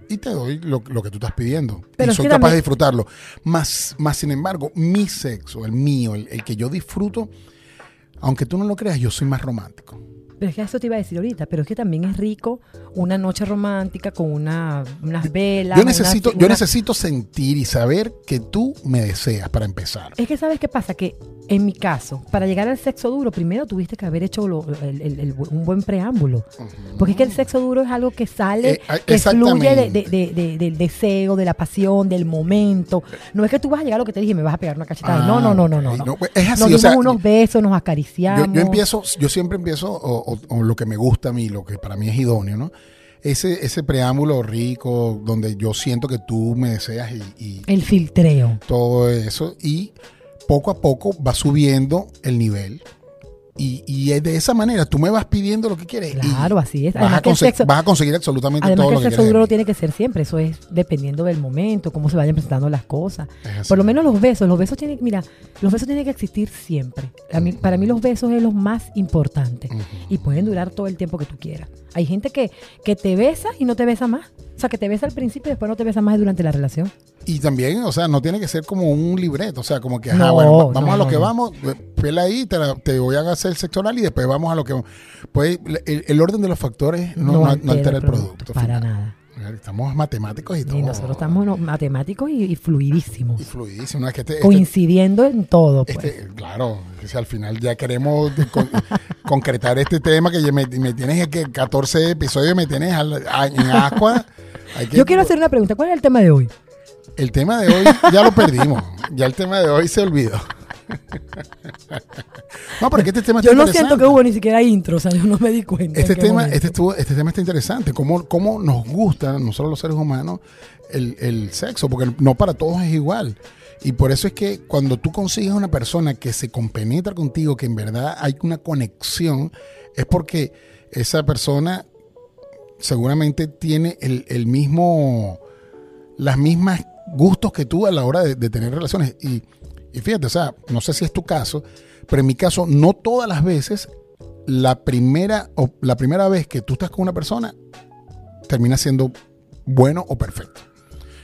y 0.08 0.16
te 0.16 0.30
doy 0.30 0.58
lo, 0.60 0.82
lo 0.88 1.02
que 1.02 1.10
tú 1.10 1.18
estás 1.18 1.32
pidiendo. 1.32 1.82
Pero 1.94 2.12
y 2.12 2.14
soy 2.14 2.26
capaz 2.26 2.50
de 2.50 2.56
disfrutarlo. 2.56 3.06
Más, 3.44 3.94
más 3.98 4.16
sin 4.16 4.30
embargo, 4.30 4.72
mi 4.74 5.06
sexo, 5.06 5.66
el 5.66 5.72
mío, 5.72 6.14
el, 6.14 6.26
el 6.28 6.42
que 6.42 6.56
yo 6.56 6.70
disfruto, 6.70 7.28
aunque 8.20 8.46
tú 8.46 8.56
no 8.56 8.64
lo 8.64 8.76
creas, 8.76 8.98
yo 8.98 9.10
soy 9.10 9.28
más 9.28 9.42
romántico. 9.42 10.00
Pero 10.38 10.50
es 10.50 10.54
que 10.56 10.62
eso 10.62 10.78
te 10.78 10.86
iba 10.86 10.94
a 10.96 10.98
decir 10.98 11.18
ahorita, 11.18 11.46
pero 11.46 11.62
es 11.62 11.68
que 11.68 11.74
también 11.74 12.04
es 12.04 12.16
rico 12.16 12.60
una 12.94 13.18
noche 13.18 13.44
romántica 13.44 14.10
con 14.12 14.32
una, 14.32 14.84
unas 15.02 15.30
velas. 15.32 15.78
Yo 15.78 15.84
necesito, 15.84 16.32
yo 16.36 16.48
necesito 16.48 16.94
sentir 16.94 17.56
y 17.56 17.64
saber 17.64 18.12
que 18.26 18.40
tú 18.40 18.74
me 18.84 19.00
deseas 19.00 19.48
para 19.48 19.64
empezar. 19.64 20.12
Es 20.16 20.28
que 20.28 20.36
sabes 20.36 20.58
qué 20.60 20.68
pasa, 20.68 20.94
que 20.94 21.16
en 21.48 21.64
mi 21.64 21.72
caso, 21.72 22.22
para 22.30 22.46
llegar 22.46 22.68
al 22.68 22.76
sexo 22.76 23.10
duro, 23.10 23.30
primero 23.30 23.64
tuviste 23.66 23.96
que 23.96 24.04
haber 24.04 24.22
hecho 24.22 24.46
lo- 24.46 24.66
el- 24.82 25.00
el- 25.00 25.20
el- 25.20 25.34
un 25.50 25.64
buen 25.64 25.82
preámbulo. 25.82 26.44
Porque 26.98 27.12
es 27.12 27.16
que 27.16 27.22
el 27.24 27.32
sexo 27.32 27.58
duro 27.58 27.82
es 27.82 27.90
algo 27.90 28.10
que 28.10 28.26
sale, 28.26 28.72
Eh, 28.72 28.80
ah, 28.86 28.98
que 28.98 29.18
fluye 29.18 29.74
de- 29.74 29.86
exactamente. 29.86 29.90
de- 29.90 30.02
de- 30.10 30.32
de- 30.34 30.58
del 30.58 30.76
deseo, 30.76 31.36
de 31.36 31.44
la 31.46 31.54
pasión, 31.54 32.08
del 32.10 32.26
momento. 32.26 33.02
No 33.32 33.44
es 33.46 33.50
que 33.50 33.58
tú 33.58 33.70
vas 33.70 33.80
a 33.80 33.84
llegar 33.84 33.96
a 33.96 33.98
lo 34.00 34.04
que 34.04 34.12
te 34.12 34.20
dije 34.20 34.32
y 34.32 34.34
me 34.34 34.42
vas 34.42 34.54
a 34.54 34.58
pegar 34.58 34.76
una 34.76 34.84
cachetada. 34.84 35.24
Ah, 35.24 35.26
no, 35.26 35.40
no, 35.40 35.54
no, 35.54 35.66
no, 35.68 35.80
no. 35.80 35.92
ok. 35.94 36.06
no. 36.06 36.16
Pues, 36.16 36.30
es 36.34 36.48
así, 36.50 36.60
nos 36.60 36.62
o 36.62 36.66
dimos 36.66 36.80
sea, 36.82 36.96
unos 36.98 37.22
besos, 37.22 37.62
nos 37.62 37.70
Yo, 37.70 37.74
acariciamos. 37.76 38.48
yo 38.52 38.60
empiezo, 38.60 39.02
yo 39.18 39.28
siempre 39.30 39.56
empiezo, 39.56 39.90
o, 39.90 40.27
o- 40.32 40.38
o 40.48 40.62
lo 40.62 40.74
que 40.76 40.86
me 40.86 40.96
gusta 40.96 41.30
a 41.30 41.32
mí, 41.32 41.48
lo 41.48 41.64
que 41.64 41.78
para 41.78 41.96
mí 41.96 42.08
es 42.08 42.16
idóneo, 42.16 42.56
¿no? 42.56 42.72
Ese, 43.22 43.64
ese 43.66 43.82
preámbulo 43.82 44.42
rico, 44.42 45.20
donde 45.24 45.56
yo 45.56 45.74
siento 45.74 46.06
que 46.06 46.18
tú 46.26 46.54
me 46.56 46.70
deseas 46.70 47.10
y, 47.12 47.44
y 47.44 47.62
El 47.66 47.82
filtreo. 47.82 48.58
todo 48.68 49.10
eso, 49.10 49.56
y 49.60 49.92
poco 50.46 50.70
a 50.70 50.80
poco 50.80 51.10
va 51.22 51.34
subiendo 51.34 52.06
el 52.22 52.38
nivel. 52.38 52.80
Y, 53.58 53.82
y 53.86 54.18
de 54.20 54.36
esa 54.36 54.54
manera, 54.54 54.86
tú 54.86 54.98
me 54.98 55.10
vas 55.10 55.24
pidiendo 55.26 55.68
lo 55.68 55.76
que 55.76 55.84
quieres. 55.84 56.14
Claro, 56.14 56.58
así 56.58 56.86
es. 56.86 56.94
Vas, 56.94 57.12
a 57.12 57.16
el 57.18 57.36
sexo- 57.36 57.66
vas 57.66 57.80
a 57.80 57.82
conseguir 57.82 58.14
absolutamente 58.14 58.66
Además 58.66 58.84
todo 58.84 58.88
que 58.90 58.94
lo 58.94 59.00
el 59.00 59.04
que 59.10 59.16
quieres. 59.16 59.26
duro 59.32 59.42
mí. 59.42 59.48
tiene 59.48 59.64
que 59.64 59.74
ser 59.74 59.92
siempre, 59.92 60.22
eso 60.22 60.38
es 60.38 60.56
dependiendo 60.70 61.24
del 61.24 61.38
momento, 61.38 61.92
cómo 61.92 62.08
se 62.08 62.16
vayan 62.16 62.34
presentando 62.34 62.70
las 62.70 62.84
cosas. 62.84 63.28
Por 63.68 63.76
lo 63.76 63.84
menos 63.84 64.04
los 64.04 64.20
besos, 64.20 64.48
los 64.48 64.58
besos 64.58 64.78
tienen, 64.78 64.98
mira, 65.02 65.22
los 65.60 65.72
besos 65.72 65.86
tienen 65.86 66.04
que 66.04 66.10
existir 66.10 66.48
siempre. 66.48 67.10
Mí- 67.40 67.52
para 67.52 67.76
mí 67.76 67.86
los 67.86 68.00
besos 68.00 68.30
es 68.32 68.42
lo 68.42 68.52
más 68.52 68.84
importante 68.94 69.68
y 70.08 70.18
pueden 70.18 70.44
durar 70.46 70.70
todo 70.70 70.86
el 70.86 70.96
tiempo 70.96 71.18
que 71.18 71.26
tú 71.26 71.36
quieras. 71.38 71.68
Hay 71.94 72.06
gente 72.06 72.30
que, 72.30 72.50
que 72.84 72.96
te 72.96 73.16
besa 73.16 73.48
y 73.58 73.64
no 73.64 73.74
te 73.76 73.84
besa 73.84 74.06
más. 74.06 74.26
O 74.56 74.60
sea, 74.60 74.68
que 74.68 74.76
te 74.78 74.88
besa 74.88 75.06
al 75.06 75.12
principio 75.12 75.50
y 75.50 75.52
después 75.52 75.68
no 75.68 75.76
te 75.76 75.84
besa 75.84 76.00
más 76.00 76.18
durante 76.18 76.42
la 76.42 76.50
relación. 76.52 76.90
Y 77.24 77.38
también, 77.38 77.82
o 77.84 77.92
sea, 77.92 78.08
no 78.08 78.20
tiene 78.20 78.40
que 78.40 78.48
ser 78.48 78.64
como 78.64 78.90
un 78.90 79.20
libreto, 79.20 79.60
o 79.60 79.64
sea, 79.64 79.80
como 79.80 80.00
que, 80.00 80.10
ajá, 80.10 80.18
No, 80.26 80.34
bueno, 80.34 80.52
va- 80.56 80.64
vamos 80.72 80.82
no, 80.88 80.92
a 80.92 80.96
lo 80.96 81.04
no, 81.04 81.10
que 81.10 81.16
vamos, 81.16 81.52
pela 81.94 82.22
ahí, 82.22 82.44
te, 82.46 82.58
la- 82.58 82.74
te 82.74 82.98
voy 82.98 83.14
a 83.16 83.20
hacer 83.30 83.52
el 83.52 83.56
sexo 83.56 83.80
oral 83.80 83.98
y 83.98 84.02
después 84.02 84.26
vamos 84.26 84.50
a 84.50 84.54
lo 84.56 84.64
que... 84.64 84.80
Pues 85.32 85.60
el, 85.86 86.04
el 86.08 86.20
orden 86.20 86.40
de 86.42 86.48
los 86.48 86.58
factores 86.58 87.16
no, 87.16 87.46
altera, 87.46 87.98
el 87.98 88.02
producto. 88.02 88.52
Para 88.52 88.66
final. 88.66 88.82
nada. 88.82 89.16
Estamos 89.54 89.94
matemáticos 89.94 90.58
y 90.58 90.64
todo. 90.64 90.76
Y 90.76 90.82
nosotros 90.82 91.12
estamos 91.12 91.58
matemáticos 91.58 92.30
y, 92.30 92.44
y 92.44 92.56
fluidísimos, 92.56 93.40
Y 93.40 93.44
fluidísimo, 93.44 94.00
¿no? 94.02 94.08
Es 94.08 94.14
que 94.14 94.20
este- 94.22 94.32
este- 94.34 94.44
coincidiendo 94.44 95.24
en 95.24 95.44
todo. 95.46 95.84
Pues. 95.84 95.96
este- 96.04 96.28
claro, 96.34 96.78
que 97.00 97.08
si 97.08 97.16
al 97.16 97.26
final 97.26 97.58
ya 97.60 97.74
queremos 97.76 98.32
con- 98.50 98.68
concretar 99.22 99.78
este 99.78 100.00
tema 100.00 100.30
que 100.30 100.40
me, 100.52 100.66
me 100.66 100.92
tienes 100.92 101.28
que 101.28 101.50
14 101.50 102.10
episodios 102.10 102.54
me 102.56 102.66
tienes 102.66 102.92
al- 102.94 103.24
a- 103.28 103.46
en 103.46 103.60
agua. 103.70 104.24
Hay 104.76 104.86
que- 104.86 104.96
Yo 104.96 105.04
quiero 105.06 105.22
hacer 105.22 105.36
una 105.38 105.48
pregunta. 105.48 105.74
¿Cuál 105.74 105.88
es 105.90 105.94
el 105.96 106.02
tema 106.02 106.20
de 106.20 106.30
hoy? 106.30 106.48
El 107.16 107.32
tema 107.32 107.60
de 107.60 107.68
hoy 107.74 107.84
ya 108.12 108.22
lo 108.22 108.32
perdimos. 108.32 108.82
Ya 109.14 109.26
el 109.26 109.34
tema 109.34 109.58
de 109.60 109.68
hoy 109.70 109.88
se 109.88 110.00
olvidó. 110.02 110.38
No, 112.80 112.90
pero 112.90 112.98
es 112.98 113.04
que 113.04 113.10
este 113.10 113.22
tema 113.22 113.40
Yo 113.40 113.50
está 113.52 113.64
no 113.64 113.72
siento 113.72 113.98
que 113.98 114.04
hubo 114.04 114.22
ni 114.22 114.32
siquiera 114.32 114.62
intro, 114.62 114.96
o 114.96 115.00
sea, 115.00 115.10
yo 115.10 115.24
no 115.24 115.38
me 115.38 115.50
di 115.50 115.62
cuenta. 115.62 116.00
Este 116.00 116.14
tema, 116.16 116.34
momento. 116.34 116.54
este, 116.54 116.66
estuvo- 116.68 116.94
este 116.94 117.14
tema 117.14 117.30
está 117.30 117.40
interesante. 117.40 117.92
¿Cómo, 117.92 118.24
cómo 118.26 118.60
nos 118.62 118.86
gusta, 118.86 119.38
nosotros 119.38 119.70
los 119.70 119.80
seres 119.80 119.96
humanos, 119.96 120.40
el, 120.90 121.16
el 121.18 121.52
sexo? 121.52 121.88
Porque 121.88 122.12
no 122.18 122.34
para 122.34 122.54
todos 122.54 122.82
es 122.82 122.92
igual. 122.92 123.36
Y 123.82 123.92
por 123.92 124.10
eso 124.10 124.26
es 124.28 124.32
que 124.32 124.60
cuando 124.66 124.96
tú 124.96 125.12
consigues 125.12 125.52
una 125.52 125.70
persona 125.70 126.14
que 126.14 126.32
se 126.32 126.48
compenetra 126.50 127.14
contigo, 127.14 127.56
que 127.56 127.66
en 127.66 127.74
verdad 127.76 128.16
hay 128.18 128.36
una 128.42 128.58
conexión, 128.58 129.52
es 129.96 130.04
porque 130.06 130.52
esa 130.90 131.24
persona 131.24 131.84
seguramente 132.78 133.46
tiene 133.46 133.96
el, 134.00 134.24
el 134.28 134.46
mismo, 134.46 135.38
las 136.16 136.38
mismas 136.38 136.84
gustos 137.14 137.52
que 137.52 137.66
tú 137.66 137.86
a 137.86 137.90
la 137.90 138.04
hora 138.04 138.22
de, 138.22 138.34
de 138.34 138.50
tener 138.50 138.72
relaciones. 138.74 139.16
Y, 139.20 139.42
y 139.92 140.00
fíjate, 140.00 140.26
o 140.26 140.30
sea, 140.30 140.54
no 140.68 140.80
sé 140.80 140.92
si 140.92 141.04
es 141.04 141.12
tu 141.12 141.24
caso, 141.24 141.62
pero 142.06 142.20
en 142.20 142.26
mi 142.26 142.34
caso, 142.34 142.66
no 142.66 142.92
todas 142.92 143.28
las 143.28 143.44
veces 143.44 143.88
la 144.46 144.84
primera, 144.84 145.50
o 145.56 145.70
la 145.82 145.96
primera 145.96 146.28
vez 146.28 146.46
que 146.46 146.62
tú 146.62 146.74
estás 146.74 146.90
con 146.90 147.02
una 147.02 147.12
persona 147.12 147.54
termina 148.48 148.76
siendo 148.76 149.12
bueno 149.66 150.04
o 150.08 150.16
perfecto. 150.16 150.62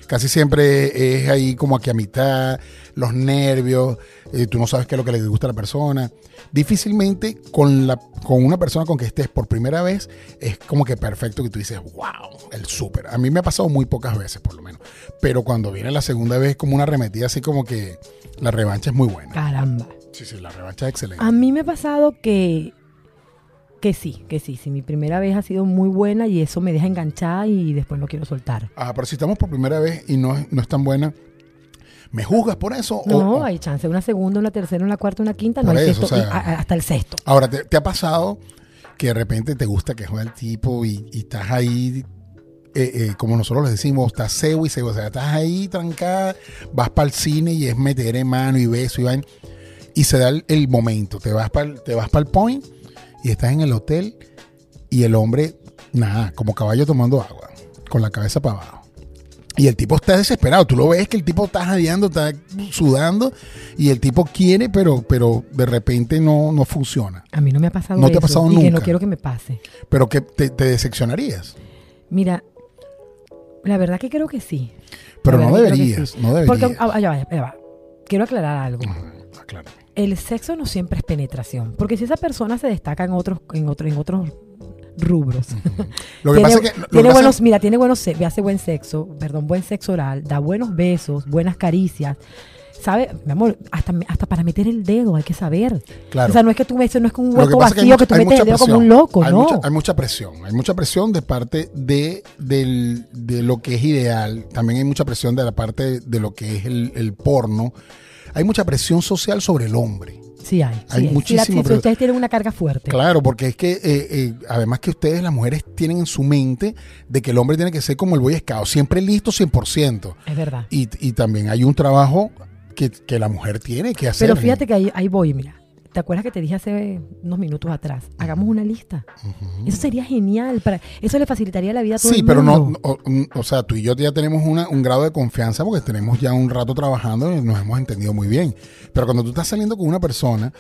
Casi 0.06 0.28
siempre 0.28 1.16
es 1.22 1.28
ahí 1.28 1.54
como 1.54 1.76
aquí 1.76 1.90
a 1.90 1.94
mitad, 1.94 2.60
los 2.94 3.12
nervios, 3.12 3.98
eh, 4.32 4.46
tú 4.46 4.58
no 4.58 4.66
sabes 4.66 4.86
qué 4.86 4.94
es 4.94 4.98
lo 4.98 5.04
que 5.04 5.12
le 5.12 5.22
gusta 5.26 5.46
a 5.46 5.50
la 5.50 5.54
persona. 5.54 6.10
Difícilmente 6.52 7.40
con, 7.50 7.86
la, 7.86 7.96
con 8.24 8.44
una 8.44 8.58
persona 8.58 8.84
con 8.84 8.96
que 8.96 9.06
estés 9.06 9.28
por 9.28 9.46
primera 9.46 9.82
vez 9.82 10.08
es 10.40 10.58
como 10.58 10.84
que 10.84 10.96
perfecto 10.96 11.42
que 11.42 11.50
tú 11.50 11.58
dices, 11.58 11.80
wow, 11.94 12.50
el 12.52 12.66
súper. 12.66 13.06
A 13.08 13.18
mí 13.18 13.30
me 13.30 13.40
ha 13.40 13.42
pasado 13.42 13.68
muy 13.68 13.86
pocas 13.86 14.16
veces 14.18 14.40
por 14.40 14.54
lo 14.54 14.62
menos. 14.62 14.80
Pero 15.20 15.42
cuando 15.42 15.72
viene 15.72 15.90
la 15.90 16.02
segunda 16.02 16.38
vez 16.38 16.56
como 16.56 16.74
una 16.74 16.84
arremetida 16.84 17.26
así 17.26 17.40
como 17.40 17.64
que 17.64 17.98
la 18.40 18.50
revancha 18.50 18.90
es 18.90 18.96
muy 18.96 19.08
buena. 19.08 19.32
Caramba. 19.32 19.86
Sí, 20.12 20.24
sí, 20.24 20.38
la 20.38 20.50
revancha 20.50 20.86
es 20.86 20.90
excelente. 20.90 21.24
A 21.24 21.32
mí 21.32 21.50
me 21.50 21.60
ha 21.60 21.64
pasado 21.64 22.14
que, 22.20 22.72
que 23.84 23.92
sí, 23.92 24.24
que 24.30 24.40
sí, 24.40 24.56
sí. 24.56 24.70
Mi 24.70 24.80
primera 24.80 25.20
vez 25.20 25.36
ha 25.36 25.42
sido 25.42 25.66
muy 25.66 25.90
buena 25.90 26.26
y 26.26 26.40
eso 26.40 26.62
me 26.62 26.72
deja 26.72 26.86
enganchada 26.86 27.46
y 27.46 27.74
después 27.74 28.00
no 28.00 28.06
quiero 28.06 28.24
soltar. 28.24 28.70
Ah, 28.76 28.92
pero 28.94 29.06
si 29.06 29.16
estamos 29.16 29.36
por 29.36 29.50
primera 29.50 29.78
vez 29.78 30.04
y 30.08 30.16
no, 30.16 30.34
es- 30.38 30.50
no 30.50 30.62
es 30.62 30.68
tan 30.68 30.82
buena, 30.84 31.12
¿me 32.10 32.24
juzgas 32.24 32.56
por 32.56 32.72
eso? 32.72 33.02
No, 33.04 33.18
o- 33.36 33.44
hay 33.44 33.58
chance. 33.58 33.86
Una 33.86 34.00
segunda, 34.00 34.40
una 34.40 34.50
tercera, 34.50 34.84
una 34.86 34.96
cuarta, 34.96 35.22
una 35.22 35.34
quinta, 35.34 35.62
no 35.62 35.72
hay 35.72 35.90
eso, 35.90 36.00
sexto, 36.00 36.06
o 36.06 36.18
sea- 36.18 36.28
a- 36.30 36.54
hasta 36.60 36.74
el 36.74 36.80
sexto. 36.80 37.16
Ahora, 37.26 37.46
¿te, 37.48 37.64
te 37.64 37.76
ha 37.76 37.82
pasado 37.82 38.38
que 38.96 39.08
de 39.08 39.14
repente 39.14 39.54
te 39.54 39.66
gusta 39.66 39.94
que 39.94 40.06
juegue 40.06 40.28
el 40.28 40.32
tipo 40.32 40.82
y, 40.86 41.06
y 41.12 41.18
estás 41.18 41.50
ahí, 41.50 42.04
eh, 42.74 42.90
eh, 42.94 43.14
como 43.18 43.36
nosotros 43.36 43.64
les 43.64 43.72
decimos, 43.72 44.06
estás 44.06 44.32
cebo 44.32 44.64
y 44.64 44.70
cebo, 44.70 44.88
o 44.88 44.94
sea, 44.94 45.08
estás 45.08 45.26
ahí 45.34 45.68
trancada, 45.68 46.34
vas 46.72 46.88
para 46.88 47.06
el 47.06 47.12
cine 47.12 47.52
y 47.52 47.66
es 47.66 47.76
meter 47.76 48.16
en 48.16 48.28
mano 48.28 48.56
y 48.56 48.66
beso 48.66 49.02
y 49.02 49.04
vaina, 49.04 49.22
y 49.94 50.04
se 50.04 50.16
da 50.18 50.30
el, 50.30 50.44
el 50.48 50.68
momento, 50.68 51.18
te 51.18 51.32
vas 51.34 51.50
para 51.50 51.74
te 51.74 51.94
vas 51.94 52.08
para 52.08 52.24
el 52.24 52.30
point 52.32 52.64
y 53.24 53.30
estás 53.30 53.50
en 53.52 53.62
el 53.62 53.72
hotel 53.72 54.16
y 54.90 55.02
el 55.02 55.16
hombre, 55.16 55.54
nada, 55.92 56.30
como 56.36 56.54
caballo 56.54 56.86
tomando 56.86 57.20
agua, 57.20 57.50
con 57.90 58.00
la 58.02 58.10
cabeza 58.10 58.40
para 58.40 58.58
abajo. 58.58 58.80
Y 59.56 59.68
el 59.68 59.76
tipo 59.76 59.94
está 59.94 60.16
desesperado. 60.16 60.66
Tú 60.66 60.74
lo 60.76 60.88
ves 60.88 61.06
que 61.08 61.16
el 61.16 61.22
tipo 61.22 61.44
está 61.44 61.64
jadeando, 61.64 62.08
está 62.08 62.32
sudando. 62.72 63.32
Y 63.78 63.90
el 63.90 64.00
tipo 64.00 64.24
quiere, 64.24 64.68
pero, 64.68 65.02
pero 65.02 65.44
de 65.52 65.64
repente 65.64 66.20
no, 66.20 66.50
no 66.50 66.64
funciona. 66.64 67.22
A 67.30 67.40
mí 67.40 67.52
no 67.52 67.60
me 67.60 67.68
ha 67.68 67.70
pasado 67.70 68.00
No 68.00 68.10
te 68.10 68.18
ha 68.18 68.20
pasado 68.20 68.46
y 68.50 68.56
que 68.56 68.64
no 68.64 68.70
nunca. 68.72 68.82
quiero 68.82 68.98
que 68.98 69.06
me 69.06 69.16
pase. 69.16 69.60
Pero 69.88 70.08
que 70.08 70.20
te, 70.22 70.50
te 70.50 70.64
decepcionarías. 70.64 71.54
Mira, 72.10 72.42
la 73.62 73.78
verdad 73.78 74.00
que 74.00 74.10
creo 74.10 74.26
que 74.26 74.40
sí. 74.40 74.72
Pero 75.22 75.38
no 75.38 75.54
deberías. 75.56 76.10
sí. 76.10 76.18
No 76.20 76.32
Porque, 76.46 76.62
deberías. 76.66 76.76
ah, 76.80 76.98
ya 76.98 77.10
va, 77.10 77.28
ya 77.30 77.40
va. 77.42 77.56
Quiero 78.06 78.24
aclarar 78.24 78.56
algo. 78.58 78.82
Aclárame. 79.40 79.83
El 79.94 80.16
sexo 80.16 80.56
no 80.56 80.66
siempre 80.66 80.98
es 80.98 81.04
penetración, 81.04 81.74
porque 81.78 81.96
si 81.96 82.04
esa 82.04 82.16
persona 82.16 82.58
se 82.58 82.66
destaca 82.68 83.04
en 83.04 83.12
otros, 83.12 83.40
en 83.52 83.68
otros, 83.68 83.92
en 83.92 83.98
otros 83.98 84.30
rubros. 84.98 85.48
Lo 86.22 86.32
que 86.32 86.40
tiene, 86.40 86.42
pasa 86.42 86.54
es 86.54 86.72
que. 86.72 86.78
lo 86.80 86.84
que 86.86 86.90
tiene 86.90 87.08
pasa- 87.08 87.12
buenos, 87.14 87.40
mira, 87.40 87.58
tiene 87.60 87.76
buenos, 87.76 88.06
hace 88.08 88.40
buen 88.40 88.58
sexo, 88.58 89.08
perdón, 89.18 89.46
buen 89.46 89.62
sexo 89.62 89.92
oral, 89.92 90.24
da 90.24 90.38
buenos 90.38 90.74
besos, 90.74 91.26
buenas 91.26 91.56
caricias. 91.56 92.16
¿Sabe? 92.82 93.08
Mi 93.24 93.32
amor, 93.32 93.56
hasta, 93.70 93.94
hasta 94.08 94.26
para 94.26 94.42
meter 94.44 94.68
el 94.68 94.82
dedo 94.84 95.16
hay 95.16 95.22
que 95.22 95.32
saber. 95.32 95.82
Claro. 96.10 96.30
O 96.30 96.32
sea, 96.34 96.42
no 96.42 96.50
es 96.50 96.56
que 96.56 96.66
tú 96.66 96.76
metes, 96.76 97.00
no 97.00 97.06
es 97.06 97.14
con 97.14 97.26
un 97.26 97.32
que 97.32 97.38
hueco 97.38 97.64
es 97.64 97.72
que 97.72 97.80
vacío 97.80 97.94
mucha- 97.94 97.96
que 97.96 98.06
tú 98.06 98.14
metes 98.16 98.40
el 98.40 98.46
dedo 98.46 98.58
como 98.58 98.76
un 98.78 98.88
loco, 98.88 99.24
hay 99.24 99.30
¿no? 99.32 99.42
Mucha, 99.42 99.60
hay 99.62 99.70
mucha 99.70 99.96
presión. 99.96 100.44
Hay 100.44 100.52
mucha 100.52 100.74
presión 100.74 101.12
de 101.12 101.22
parte 101.22 101.70
de, 101.72 102.22
del- 102.36 103.06
de 103.12 103.42
lo 103.42 103.62
que 103.62 103.76
es 103.76 103.84
ideal. 103.84 104.44
También 104.52 104.78
hay 104.80 104.84
mucha 104.84 105.04
presión 105.06 105.34
de 105.34 105.44
la 105.44 105.52
parte 105.52 106.00
de 106.00 106.20
lo 106.20 106.34
que 106.34 106.56
es 106.56 106.66
el, 106.66 106.92
el 106.94 107.14
porno. 107.14 107.72
Hay 108.34 108.44
mucha 108.44 108.64
presión 108.64 109.00
social 109.02 109.40
sobre 109.40 109.66
el 109.66 109.74
hombre. 109.74 110.20
Sí 110.42 110.60
hay. 110.60 110.74
Hay 110.90 111.08
Sí, 111.08 111.14
muchísima 111.14 111.44
sí, 111.44 111.52
presión. 111.52 111.76
ustedes 111.78 111.96
tienen 111.98 112.16
una 112.16 112.28
carga 112.28 112.52
fuerte. 112.52 112.90
Claro, 112.90 113.22
porque 113.22 113.46
es 113.46 113.56
que 113.56 113.72
eh, 113.72 113.80
eh, 113.82 114.34
además 114.48 114.80
que 114.80 114.90
ustedes, 114.90 115.22
las 115.22 115.32
mujeres, 115.32 115.64
tienen 115.74 115.98
en 115.98 116.06
su 116.06 116.22
mente 116.22 116.74
de 117.08 117.22
que 117.22 117.30
el 117.30 117.38
hombre 117.38 117.56
tiene 117.56 117.72
que 117.72 117.80
ser 117.80 117.96
como 117.96 118.14
el 118.14 118.20
Boy 118.20 118.36
Scout, 118.36 118.66
siempre 118.66 119.00
listo 119.00 119.30
100%. 119.30 120.14
Es 120.26 120.36
verdad. 120.36 120.66
Y, 120.68 120.88
y 121.00 121.12
también 121.12 121.48
hay 121.48 121.64
un 121.64 121.74
trabajo 121.74 122.30
que, 122.76 122.90
que 122.90 123.18
la 123.18 123.28
mujer 123.28 123.58
tiene 123.58 123.94
que 123.94 124.08
hacer. 124.08 124.28
Pero 124.28 124.38
fíjate 124.38 124.66
que 124.66 124.74
ahí, 124.74 124.90
ahí 124.94 125.08
voy, 125.08 125.32
mira. 125.32 125.54
¿Te 125.94 126.00
acuerdas 126.00 126.24
que 126.24 126.32
te 126.32 126.40
dije 126.40 126.56
hace 126.56 127.00
unos 127.22 127.38
minutos 127.38 127.70
atrás? 127.70 128.02
Hagamos 128.18 128.48
una 128.48 128.64
lista. 128.64 129.06
Eso 129.64 129.76
sería 129.76 130.04
genial. 130.04 130.60
Para, 130.60 130.80
eso 131.00 131.20
le 131.20 131.24
facilitaría 131.24 131.72
la 131.72 131.82
vida 131.82 131.94
a 131.94 131.98
todo 132.00 132.12
Sí, 132.12 132.18
el 132.18 132.26
pero 132.26 132.42
no, 132.42 132.72
o 133.34 133.42
sea, 133.44 133.62
tú 133.62 133.76
y 133.76 133.82
yo 133.82 133.94
ya 133.94 134.10
tenemos 134.10 134.42
una- 134.44 134.68
un 134.68 134.82
grado 134.82 135.04
de 135.04 135.12
confianza 135.12 135.64
porque 135.64 135.80
tenemos 135.82 136.18
ya 136.20 136.32
un 136.32 136.50
rato 136.50 136.74
trabajando 136.74 137.32
y 137.32 137.40
nos 137.40 137.60
hemos 137.60 137.78
entendido 137.78 138.12
muy 138.12 138.26
bien. 138.26 138.56
Pero 138.92 139.06
cuando 139.06 139.22
tú 139.22 139.28
estás 139.28 139.46
saliendo 139.46 139.76
con 139.76 139.86
una 139.86 140.00
persona 140.00 140.52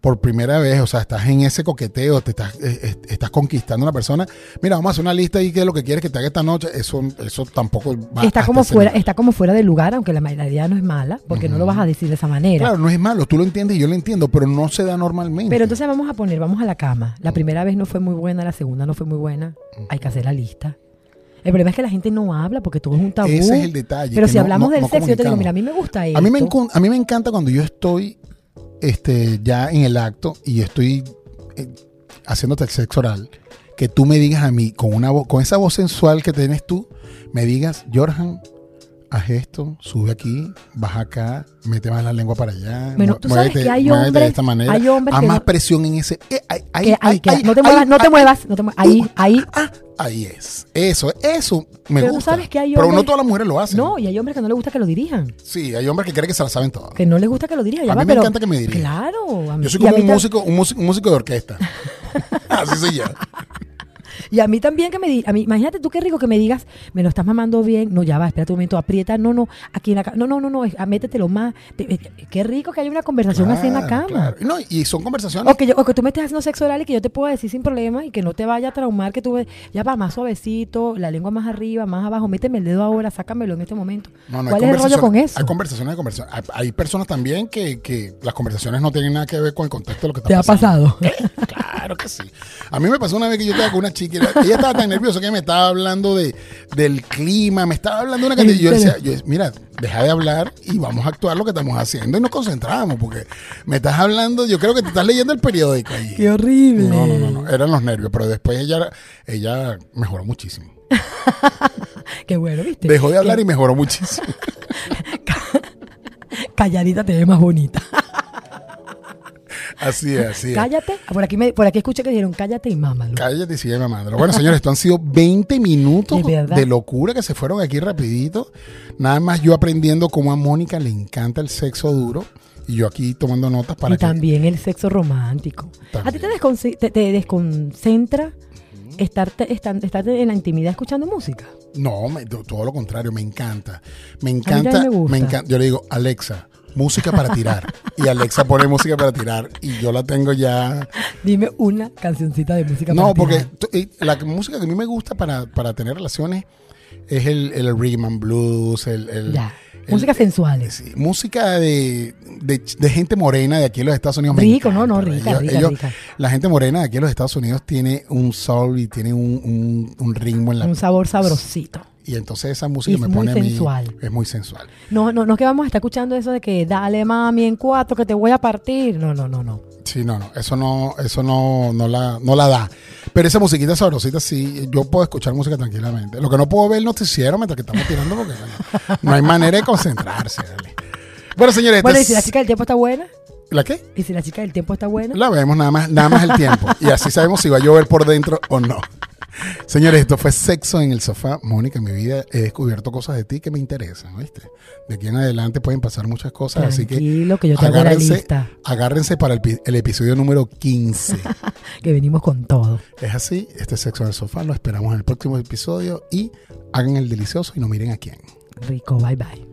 por 0.00 0.18
primera 0.18 0.58
vez, 0.58 0.80
o 0.80 0.86
sea, 0.86 1.00
estás 1.00 1.26
en 1.28 1.42
ese 1.42 1.62
coqueteo, 1.62 2.20
te 2.22 2.30
estás, 2.30 2.54
eh, 2.56 2.80
eh, 2.82 2.94
estás 3.08 3.28
conquistando 3.30 3.84
a 3.84 3.88
una 3.88 3.92
persona, 3.92 4.26
mira, 4.62 4.76
vamos 4.76 4.88
a 4.88 4.92
hacer 4.92 5.02
una 5.02 5.12
lista 5.12 5.42
y 5.42 5.52
qué 5.52 5.60
es 5.60 5.66
lo 5.66 5.72
que 5.74 5.84
quieres 5.84 6.00
que 6.00 6.08
te 6.08 6.18
haga 6.18 6.28
esta 6.28 6.42
noche, 6.42 6.68
eso, 6.74 7.02
eso 7.24 7.44
tampoco 7.44 7.94
va 8.16 8.22
está 8.24 8.44
como 8.46 8.64
fuera, 8.64 8.90
está 8.92 9.12
como 9.14 9.32
fuera 9.32 9.52
de 9.52 9.62
lugar, 9.62 9.94
aunque 9.94 10.12
la 10.12 10.32
idea 10.32 10.68
no 10.68 10.76
es 10.76 10.82
mala, 10.82 11.20
porque 11.28 11.48
no 11.48 11.58
lo 11.58 11.66
vas 11.66 11.78
a 11.78 11.84
decir 11.84 12.08
de 12.08 12.14
esa 12.14 12.26
manera. 12.28 12.64
Claro, 12.66 12.78
no 12.78 12.88
es 12.88 12.98
malo, 12.98 13.26
tú 13.26 13.36
lo 13.36 13.44
entiendes 13.44 13.76
y 13.76 13.80
yo 13.80 13.88
lo 13.88 13.94
entiendo, 13.94 14.28
pero 14.28 14.46
no 14.46 14.68
se 14.68 14.84
da 14.84 14.96
normalmente. 14.96 15.50
Pero 15.50 15.64
entonces 15.64 15.86
vamos 15.86 16.08
a 16.08 16.14
poner, 16.14 16.40
vamos 16.40 16.62
a 16.62 16.64
la 16.64 16.76
cama. 16.76 17.14
La 17.20 17.32
primera 17.32 17.64
vez 17.64 17.76
no 17.76 17.84
fue 17.84 18.00
muy 18.00 18.14
buena, 18.14 18.42
la 18.42 18.52
segunda 18.52 18.86
no 18.86 18.94
fue 18.94 19.06
muy 19.06 19.18
buena. 19.18 19.54
Hay 19.90 19.98
que 19.98 20.08
hacer 20.08 20.24
la 20.24 20.32
lista. 20.32 20.76
El 21.42 21.52
problema 21.52 21.70
es 21.70 21.76
que 21.76 21.82
la 21.82 21.88
gente 21.88 22.10
no 22.10 22.34
habla 22.34 22.60
porque 22.62 22.80
todo 22.80 22.94
es 22.96 23.00
un 23.00 23.12
tabú. 23.12 23.28
Ese 23.30 23.58
es 23.58 23.64
el 23.64 23.72
detalle. 23.72 24.14
Pero 24.14 24.28
si 24.28 24.34
no- 24.36 24.42
hablamos 24.42 24.68
no- 24.68 24.74
del 24.74 24.82
no 24.82 24.88
sexo, 24.88 25.08
yo 25.08 25.16
te 25.16 25.22
digo, 25.24 25.36
mira, 25.36 25.50
a 25.50 25.52
mí 25.54 25.62
me 25.62 25.72
gusta 25.72 26.06
esto. 26.06 26.18
A 26.18 26.22
mí, 26.22 26.30
me 26.30 26.40
a 26.40 26.80
mí 26.80 26.90
me 26.90 26.96
encanta 26.96 27.30
cuando 27.30 27.50
yo 27.50 27.62
estoy 27.62 28.18
este, 28.80 29.40
ya 29.42 29.70
en 29.70 29.82
el 29.82 29.96
acto 29.96 30.36
y 30.44 30.62
estoy 30.62 31.04
eh, 31.56 31.68
haciéndote 32.26 32.64
el 32.64 32.70
sexo 32.70 33.00
oral, 33.00 33.30
que 33.76 33.88
tú 33.88 34.06
me 34.06 34.16
digas 34.16 34.42
a 34.44 34.50
mí, 34.50 34.72
con, 34.72 34.92
una 34.94 35.10
con 35.24 35.42
esa 35.42 35.56
voz 35.56 35.74
sensual 35.74 36.22
que 36.22 36.32
tienes 36.32 36.66
tú, 36.66 36.88
me 37.32 37.44
digas, 37.44 37.84
Jorjan, 37.92 38.40
haz 39.10 39.28
esto, 39.30 39.76
sube 39.80 40.12
aquí, 40.12 40.52
baja 40.74 41.00
acá, 41.00 41.46
mete 41.64 41.90
más 41.90 42.04
la 42.04 42.12
lengua 42.12 42.34
para 42.36 42.52
allá. 42.52 42.94
Bueno, 42.96 43.16
tú 43.16 43.28
sabes 43.28 43.52
muévete- 43.52 43.62
que 43.64 43.70
hay 43.70 43.84
muévete 43.84 44.02
de 44.02 44.08
hombres- 44.08 44.28
esta 44.28 44.42
manera. 44.42 44.72
hay 44.72 44.88
hombres 44.88 45.14
Haz 45.14 45.20
que 45.20 45.26
más 45.26 45.38
no- 45.38 45.44
presión 45.44 45.84
en 45.84 45.94
ese. 45.94 46.18
eh, 46.30 46.40
ay, 46.48 46.64
ay, 46.72 46.84
Que- 46.84 46.90
ay, 46.92 46.96
ay, 47.00 47.20
que 47.20 47.30
ay, 47.30 47.42
no 47.42 47.54
te 47.54 47.62
muevas, 47.62 47.86
no 47.86 47.98
te 47.98 48.08
muevas, 48.10 48.46
no 48.48 48.56
te 48.56 48.62
muevas. 48.62 48.78
Ahí, 48.86 49.00
uh, 49.02 49.08
ahí. 49.16 49.44
ah, 49.54 49.70
ahí 49.98 50.24
es. 50.26 50.66
Eso, 50.74 51.12
eso 51.22 51.66
me 51.88 52.00
Pero 52.00 52.12
tú 52.12 52.14
gusta. 52.16 52.30
sabes 52.32 52.48
que 52.48 52.58
hay 52.58 52.70
Pero 52.74 52.82
no 52.84 52.88
hombres- 52.90 53.04
todas 53.06 53.18
las 53.18 53.26
mujeres 53.26 53.48
lo 53.48 53.60
hacen. 53.60 53.76
No, 53.76 53.98
y 53.98 54.06
hay 54.06 54.18
hombres 54.18 54.34
que 54.36 54.42
no 54.42 54.48
les 54.48 54.54
gusta 54.54 54.70
que 54.70 54.78
lo 54.78 54.86
dirijan. 54.86 55.34
Sí, 55.42 55.74
hay 55.74 55.86
hombres 55.88 56.06
que 56.06 56.12
creen 56.12 56.28
que 56.28 56.34
se 56.34 56.42
la 56.42 56.48
saben 56.48 56.70
todas. 56.70 56.94
Que 56.94 57.04
no 57.06 57.18
les 57.18 57.28
gusta 57.28 57.48
que 57.48 57.56
lo 57.56 57.64
dirijan. 57.64 57.90
A 57.90 57.94
mí 57.94 57.98
me 58.00 58.06
pero- 58.06 58.20
encanta 58.22 58.38
que 58.40 58.46
me 58.46 58.58
dirijan. 58.58 58.80
Claro. 58.82 59.50
a 59.50 59.56
mí- 59.56 59.64
Yo 59.64 59.70
soy 59.70 59.80
como 59.80 59.96
un 59.96 60.06
músico, 60.06 60.40
un 60.42 60.54
músico, 60.56 60.80
un 60.80 60.86
músico 60.86 61.10
de 61.10 61.16
orquesta. 61.16 61.58
Así 62.48 62.76
soy 62.76 62.94
yo. 62.94 63.04
Y 64.30 64.40
a 64.40 64.48
mí 64.48 64.60
también 64.60 64.90
que 64.90 64.98
me 64.98 65.08
digas, 65.08 65.34
imagínate 65.36 65.80
tú 65.80 65.90
qué 65.90 66.00
rico 66.00 66.18
que 66.18 66.26
me 66.26 66.38
digas, 66.38 66.66
me 66.92 67.02
lo 67.02 67.08
estás 67.08 67.24
mamando 67.26 67.62
bien, 67.62 67.92
no, 67.94 68.02
ya 68.02 68.18
va, 68.18 68.26
espérate 68.28 68.52
un 68.52 68.56
momento, 68.58 68.76
aprieta, 68.78 69.18
no, 69.18 69.32
no, 69.32 69.48
aquí 69.72 69.92
en 69.92 69.96
la 69.96 70.04
cama, 70.04 70.16
no, 70.16 70.26
no, 70.26 70.40
no, 70.40 70.50
no, 70.50 70.62
ah, 70.78 70.86
métetelo 70.86 71.28
más. 71.28 71.54
Te- 71.76 71.94
eh, 71.94 71.98
Qué 72.30 72.42
rico 72.44 72.72
que 72.72 72.80
haya 72.80 72.90
una 72.90 73.02
conversación 73.02 73.50
así 73.50 73.66
en 73.68 73.74
la 73.74 73.86
cama. 73.86 74.06
claro. 74.06 74.36
No, 74.40 74.56
y 74.68 74.84
son 74.84 75.02
conversaciones. 75.02 75.52
O 75.52 75.56
que, 75.56 75.66
yo- 75.66 75.74
o 75.76 75.84
que 75.84 75.94
tú 75.94 76.02
me 76.02 76.10
estés 76.10 76.24
haciendo 76.24 76.42
sexo 76.42 76.64
oral 76.64 76.82
y 76.82 76.84
que 76.84 76.92
yo 76.92 77.00
te 77.02 77.10
pueda 77.10 77.30
decir 77.32 77.50
sin 77.50 77.62
problema 77.62 78.04
y 78.04 78.10
que 78.10 78.22
no 78.22 78.32
te 78.34 78.46
vaya 78.46 78.68
a 78.68 78.72
traumar, 78.72 79.12
que 79.12 79.22
tú 79.22 79.32
ve- 79.32 79.46
ya 79.72 79.82
va 79.82 79.96
más 79.96 80.14
suavecito, 80.14 80.94
la 80.96 81.10
lengua 81.10 81.30
más 81.30 81.46
arriba, 81.46 81.86
más 81.86 82.04
abajo, 82.06 82.28
méteme 82.28 82.58
el 82.58 82.64
dedo 82.64 82.82
ahora, 82.82 83.10
sácamelo 83.10 83.54
en 83.54 83.60
este 83.62 83.74
momento. 83.74 84.10
No, 84.28 84.42
no, 84.42 84.50
¿Cuál 84.50 84.64
es 84.64 84.70
el 84.70 84.78
rollo 84.82 85.00
con 85.00 85.16
eso? 85.16 85.38
Hay 85.38 85.44
conversaciones, 85.46 85.90
hay 85.92 85.96
conversaciones. 85.96 86.34
Hay, 86.52 86.66
hay 86.66 86.72
personas 86.72 87.06
también 87.06 87.48
que, 87.48 87.80
que 87.80 88.14
las 88.22 88.34
conversaciones 88.34 88.80
no 88.80 88.90
tienen 88.90 89.12
nada 89.12 89.26
que 89.26 89.40
ver 89.40 89.54
con 89.54 89.64
el 89.64 89.70
contexto 89.70 90.02
de 90.02 90.08
lo 90.08 90.14
que 90.14 90.18
está 90.20 90.28
¿Te 90.28 90.34
ha 90.34 90.42
pasado? 90.42 90.96
Claro 91.80 91.96
que 91.96 92.10
sí. 92.10 92.24
A 92.70 92.78
mí 92.78 92.90
me 92.90 92.98
pasó 92.98 93.16
una 93.16 93.28
vez 93.28 93.38
que 93.38 93.46
yo 93.46 93.52
estaba 93.52 93.70
con 93.70 93.78
una 93.78 93.90
chica, 93.90 94.18
ella 94.44 94.56
estaba 94.56 94.74
tan 94.74 94.90
nerviosa 94.90 95.18
que 95.18 95.30
me 95.30 95.38
estaba 95.38 95.68
hablando 95.68 96.14
de, 96.14 96.34
del 96.76 97.00
clima, 97.02 97.64
me 97.64 97.74
estaba 97.74 98.00
hablando 98.00 98.18
de 98.18 98.26
una 98.26 98.36
cantidad. 98.36 98.58
y 98.58 98.62
Yo 98.62 98.68
¿En 98.70 98.74
decía, 98.74 98.98
yo, 98.98 99.12
mira, 99.24 99.50
deja 99.80 100.02
de 100.02 100.10
hablar 100.10 100.52
y 100.62 100.78
vamos 100.78 101.06
a 101.06 101.08
actuar 101.08 101.38
lo 101.38 101.44
que 101.44 101.52
estamos 101.52 101.78
haciendo 101.78 102.18
y 102.18 102.20
nos 102.20 102.30
concentramos, 102.30 102.98
porque 103.00 103.26
me 103.64 103.76
estás 103.76 103.98
hablando, 103.98 104.46
yo 104.46 104.58
creo 104.58 104.74
que 104.74 104.82
te 104.82 104.88
estás 104.88 105.06
leyendo 105.06 105.32
el 105.32 105.38
periódico 105.38 105.94
allí. 105.94 106.16
Qué 106.16 106.30
horrible. 106.30 106.86
No, 106.86 107.06
no, 107.06 107.18
no, 107.18 107.30
no, 107.30 107.48
eran 107.48 107.70
los 107.70 107.82
nervios, 107.82 108.10
pero 108.12 108.28
después 108.28 108.58
ella, 108.58 108.90
ella 109.24 109.78
mejoró 109.94 110.22
muchísimo. 110.26 110.74
Qué 112.26 112.36
bueno, 112.36 112.62
¿viste? 112.62 112.88
Dejó 112.88 113.08
de 113.08 113.16
hablar 113.16 113.40
y 113.40 113.46
mejoró 113.46 113.74
muchísimo. 113.74 114.26
Calladita 116.54 117.04
te 117.04 117.16
ve 117.16 117.24
más 117.24 117.40
bonita. 117.40 117.82
Así 119.80 120.14
es, 120.14 120.26
así 120.26 120.48
es. 120.50 120.54
Cállate. 120.54 120.94
Por 121.12 121.24
aquí, 121.24 121.36
me, 121.36 121.52
por 121.52 121.66
aquí 121.66 121.78
escuché 121.78 122.02
que 122.02 122.10
dijeron 122.10 122.32
cállate 122.32 122.68
y 122.70 122.76
mámalo. 122.76 123.14
Cállate 123.14 123.54
y 123.54 123.58
sigue 123.58 123.78
mamándolo. 123.78 124.18
Bueno, 124.18 124.32
señores, 124.32 124.56
esto 124.56 124.70
han 124.70 124.76
sido 124.76 124.98
20 125.02 125.58
minutos 125.58 126.20
De 126.22 126.66
locura 126.66 127.14
que 127.14 127.22
se 127.22 127.34
fueron 127.34 127.60
aquí 127.60 127.80
rapidito. 127.80 128.52
Nada 128.98 129.20
más 129.20 129.40
yo 129.42 129.54
aprendiendo 129.54 130.08
cómo 130.08 130.32
a 130.32 130.36
Mónica 130.36 130.78
le 130.78 130.90
encanta 130.90 131.40
el 131.40 131.48
sexo 131.48 131.90
duro 131.92 132.24
y 132.68 132.76
yo 132.76 132.86
aquí 132.86 133.14
tomando 133.14 133.48
notas 133.50 133.76
para 133.76 133.94
y 133.94 133.98
que... 133.98 134.06
también 134.06 134.44
el 134.44 134.58
sexo 134.58 134.88
romántico. 134.88 135.70
¿A 136.04 136.12
ti 136.12 136.18
te, 136.18 137.12
desconcentra 137.12 138.32
estarte, 138.98 139.52
estar, 139.52 140.08
en 140.08 140.28
la 140.28 140.34
intimidad 140.34 140.70
escuchando 140.72 141.06
música? 141.06 141.46
No, 141.74 142.08
me- 142.08 142.26
to- 142.26 142.44
todo 142.44 142.64
lo 142.64 142.72
contrario, 142.72 143.12
me 143.12 143.20
encanta. 143.20 143.80
Me 144.20 144.30
encanta, 144.30 144.82
me 144.82 144.88
gusta. 144.88 145.16
encanta. 145.16 145.48
Yo 145.48 145.58
le 145.58 145.64
digo, 145.64 145.82
Alexa, 145.90 146.48
música 146.74 147.12
para 147.12 147.30
tirar. 147.34 147.72
y 147.96 148.08
Alexa 148.08 148.44
pone 148.44 148.66
música 148.66 148.96
para 148.96 149.12
tirar 149.12 149.48
y 149.60 149.78
yo 149.78 149.92
la 149.92 150.02
tengo 150.02 150.32
ya... 150.32 150.88
Dime 151.22 151.50
una 151.58 151.90
cancioncita 151.90 152.54
de 152.54 152.64
música 152.64 152.94
No, 152.94 153.02
para 153.02 153.14
porque 153.14 153.34
tirar. 153.44 153.68
eh, 153.72 153.88
la 154.00 154.16
música 154.16 154.58
que 154.58 154.64
a 154.64 154.68
mí 154.68 154.74
me 154.74 154.86
gusta 154.86 155.14
para, 155.14 155.46
para 155.46 155.74
tener 155.74 155.94
relaciones 155.94 156.44
es 157.08 157.26
el, 157.26 157.52
el 157.54 157.76
rhythm 157.78 158.04
and 158.04 158.20
blues, 158.20 158.86
el... 158.86 159.08
el- 159.08 159.32
Ya. 159.32 159.52
el- 159.86 159.92
Músicas 159.94 160.16
sensuales. 160.18 160.74
Sí, 160.74 160.92
música 160.94 161.58
de, 161.58 162.14
de, 162.42 162.62
de 162.78 162.90
gente 162.90 163.16
morena 163.16 163.58
de 163.58 163.64
aquí 163.64 163.80
en 163.80 163.86
los 163.86 163.94
Estados 163.94 164.18
Unidos. 164.18 164.36
Rico, 164.36 164.70
no, 164.70 164.86
no, 164.86 165.00
rica, 165.00 165.38
rica, 165.40 165.68
rica. 165.68 165.92
La 166.18 166.30
gente 166.30 166.46
morena 166.48 166.80
de 166.80 166.84
aquí 166.86 166.98
en 166.98 167.02
los 167.02 167.10
Estados 167.10 167.34
Unidos 167.34 167.62
tiene 167.66 168.04
un 168.08 168.32
soul 168.32 168.78
y 168.78 168.86
tiene 168.86 169.12
un, 169.12 169.40
un, 169.42 169.96
un 169.98 170.14
ritmo 170.14 170.52
en 170.52 170.60
la... 170.60 170.66
Un 170.66 170.76
sabor 170.76 171.08
sabrosito. 171.08 171.80
Y 172.10 172.16
entonces 172.16 172.50
esa 172.52 172.66
música 172.68 172.96
Y 172.96 173.00
me 173.00 173.06
es 173.06 173.12
muy 173.12 173.18
pone 173.26 173.32
a 173.32 173.34
mí... 173.42 173.48
sensual. 173.50 173.94
Es 174.00 174.10
muy 174.10 174.26
sensual. 174.26 174.66
No, 174.90 175.12
no, 175.12 175.24
no 175.26 175.36
que 175.36 175.44
vamos 175.44 175.64
a 175.64 175.66
estar 175.66 175.78
escuchando 175.78 176.16
eso 176.16 176.30
de 176.32 176.40
que 176.40 176.66
dale 176.66 177.04
mami 177.04 177.44
en 177.44 177.56
cuatro 177.56 177.96
que 177.96 178.04
te 178.06 178.14
voy 178.14 178.30
a 178.32 178.38
partir. 178.38 178.96
No, 178.98 179.14
no, 179.14 179.28
no, 179.28 179.42
no. 179.44 179.60
Sí, 179.84 180.04
no, 180.04 180.18
no, 180.18 180.30
eso 180.36 180.56
no, 180.56 180.94
eso 181.02 181.22
no, 181.22 181.72
no 181.72 181.88
la, 181.88 182.18
no 182.22 182.36
la 182.36 182.48
da. 182.48 182.70
Pero 183.12 183.26
esa 183.28 183.38
musiquita 183.38 183.74
sabrosita 183.74 184.20
sí, 184.20 184.68
yo 184.70 184.84
puedo 184.84 185.02
escuchar 185.04 185.34
música 185.34 185.56
tranquilamente. 185.56 186.20
Lo 186.20 186.28
que 186.30 186.36
no 186.36 186.48
puedo 186.48 186.68
ver 186.68 186.78
el 186.78 186.84
noticiero 186.84 187.38
mientras 187.38 187.56
que 187.56 187.62
estamos 187.62 187.86
tirando 187.88 188.14
porque 188.16 188.32
bueno, 188.34 188.98
no 189.02 189.12
hay 189.14 189.22
manera 189.22 189.56
de 189.58 189.62
concentrarse. 189.64 190.42
Bueno, 191.36 191.52
señores, 191.52 191.82
Bueno, 191.82 191.98
y 192.00 192.04
si 192.04 192.12
la 192.12 192.18
es- 192.18 192.24
chica 192.24 192.38
del 192.40 192.46
tiempo 192.46 192.64
está 192.64 192.74
buena, 192.74 193.06
¿la 193.50 193.64
qué? 193.64 193.82
y 193.96 194.02
si 194.02 194.12
la 194.12 194.22
chica 194.22 194.42
del 194.42 194.52
tiempo 194.52 194.72
está 194.74 194.86
buena, 194.86 195.14
La 195.14 195.28
vemos 195.30 195.56
nada 195.56 195.70
más, 195.70 195.90
nada 195.90 196.08
más 196.08 196.22
el 196.24 196.32
tiempo. 196.34 196.68
Y 196.80 196.86
así 196.90 197.10
sabemos 197.10 197.40
si 197.40 197.48
va 197.48 197.56
a 197.58 197.60
llover 197.60 197.86
por 197.86 198.04
dentro 198.06 198.40
o 198.48 198.60
no. 198.60 198.78
Señores, 199.66 200.00
esto 200.00 200.18
fue 200.18 200.32
Sexo 200.32 200.80
en 200.80 200.92
el 200.92 201.00
Sofá. 201.00 201.38
Mónica, 201.42 201.78
en 201.78 201.84
mi 201.84 201.92
vida 201.92 202.24
he 202.32 202.40
descubierto 202.42 202.90
cosas 202.90 203.16
de 203.16 203.24
ti 203.24 203.40
que 203.40 203.50
me 203.50 203.58
interesan, 203.58 204.16
¿viste? 204.18 204.42
De 204.88 204.96
aquí 204.96 205.06
en 205.06 205.16
adelante 205.16 205.60
pueden 205.60 205.80
pasar 205.80 206.06
muchas 206.08 206.32
cosas, 206.32 206.64
así 206.64 206.84
que 206.84 206.96
que 206.98 207.48
yo 207.48 207.56
te 207.56 207.66
agárrense, 207.66 208.14
lista, 208.14 208.50
agárrense 208.64 209.16
para 209.16 209.34
el, 209.34 209.40
pi- 209.40 209.58
el 209.64 209.76
episodio 209.76 210.14
número 210.16 210.46
15. 210.46 211.16
que 211.82 211.92
venimos 211.92 212.22
con 212.22 212.44
todo. 212.44 212.80
Es 213.00 213.14
así, 213.14 213.48
este 213.56 213.76
es 213.76 213.80
Sexo 213.80 214.02
en 214.02 214.08
el 214.08 214.14
Sofá. 214.14 214.42
Lo 214.44 214.52
esperamos 214.52 214.92
en 214.92 214.98
el 214.98 215.04
próximo 215.04 215.38
episodio 215.38 216.02
y 216.10 216.32
hagan 216.72 216.96
el 216.96 217.08
delicioso 217.08 217.52
y 217.56 217.60
no 217.60 217.68
miren 217.68 217.92
a 217.92 217.96
quién. 217.96 218.16
Rico, 218.60 218.98
bye 218.98 219.16
bye. 219.16 219.49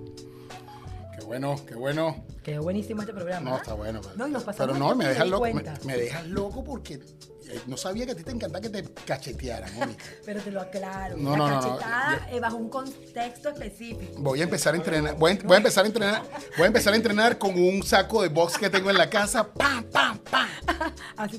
Bueno, 1.28 1.58
qué 1.68 1.76
bueno. 1.76 2.24
Quedó 2.42 2.64
buenísimo 2.64 3.02
este 3.02 3.14
programa. 3.14 3.50
No, 3.50 3.56
¿ah? 3.58 3.60
está 3.60 3.74
bueno. 3.74 4.00
pero- 4.02 4.16
No, 4.16 4.28
y 4.30 4.32
nos 4.32 4.46
pasamos 4.46 4.78
pero 4.78 4.80
no, 4.80 4.96
me 4.96 5.06
dejas 5.10 5.28
loco. 5.28 5.46
Me, 5.84 5.98
dejas 5.98 6.26
loco 6.26 6.64
porque 6.64 6.94
eh, 6.94 7.60
no 7.68 7.76
sabía 7.76 8.06
que 8.06 8.14
a 8.14 8.16
ti 8.16 8.24
te 8.24 8.32
encantaba 8.32 8.62
que 8.62 8.70
te 8.70 8.84
cachetearan, 9.06 9.76
Mónica. 9.76 10.06
Pero 10.26 10.40
te 10.42 10.52
lo 10.52 10.62
aclaro. 10.62 11.18
No, 11.18 11.32
la 11.32 11.38
no, 11.38 11.48
no, 11.50 11.56
no, 11.56 11.62
cachetada 11.62 12.30
eh, 12.32 12.40
bajo 12.40 12.56
un 12.56 12.70
contexto 12.70 13.50
específico. 13.50 14.14
Voy 14.20 14.40
a 14.40 14.44
empezar 14.44 14.74
a 14.74 14.78
entrenar. 14.78 15.18
Voy 15.18 15.34
a, 15.34 15.40
voy 15.44 15.56
a 15.56 15.58
empezar 15.58 15.84
a 15.84 15.88
entrenar. 15.88 16.22
Voy 16.56 16.64
a 16.64 16.68
empezar 16.68 16.94
a 16.94 16.96
entrenar 16.96 17.38
con 17.38 17.62
un 17.62 17.84
saco 17.84 18.22
de 18.22 18.30
box 18.30 18.58
que 18.58 18.70
tengo 18.70 18.90
en 18.90 18.98
la 18.98 19.10
casa. 19.10 19.52
¡Pam, 19.52 19.84
pam, 19.84 20.20
pam! 20.20 20.48
Así 21.18 21.36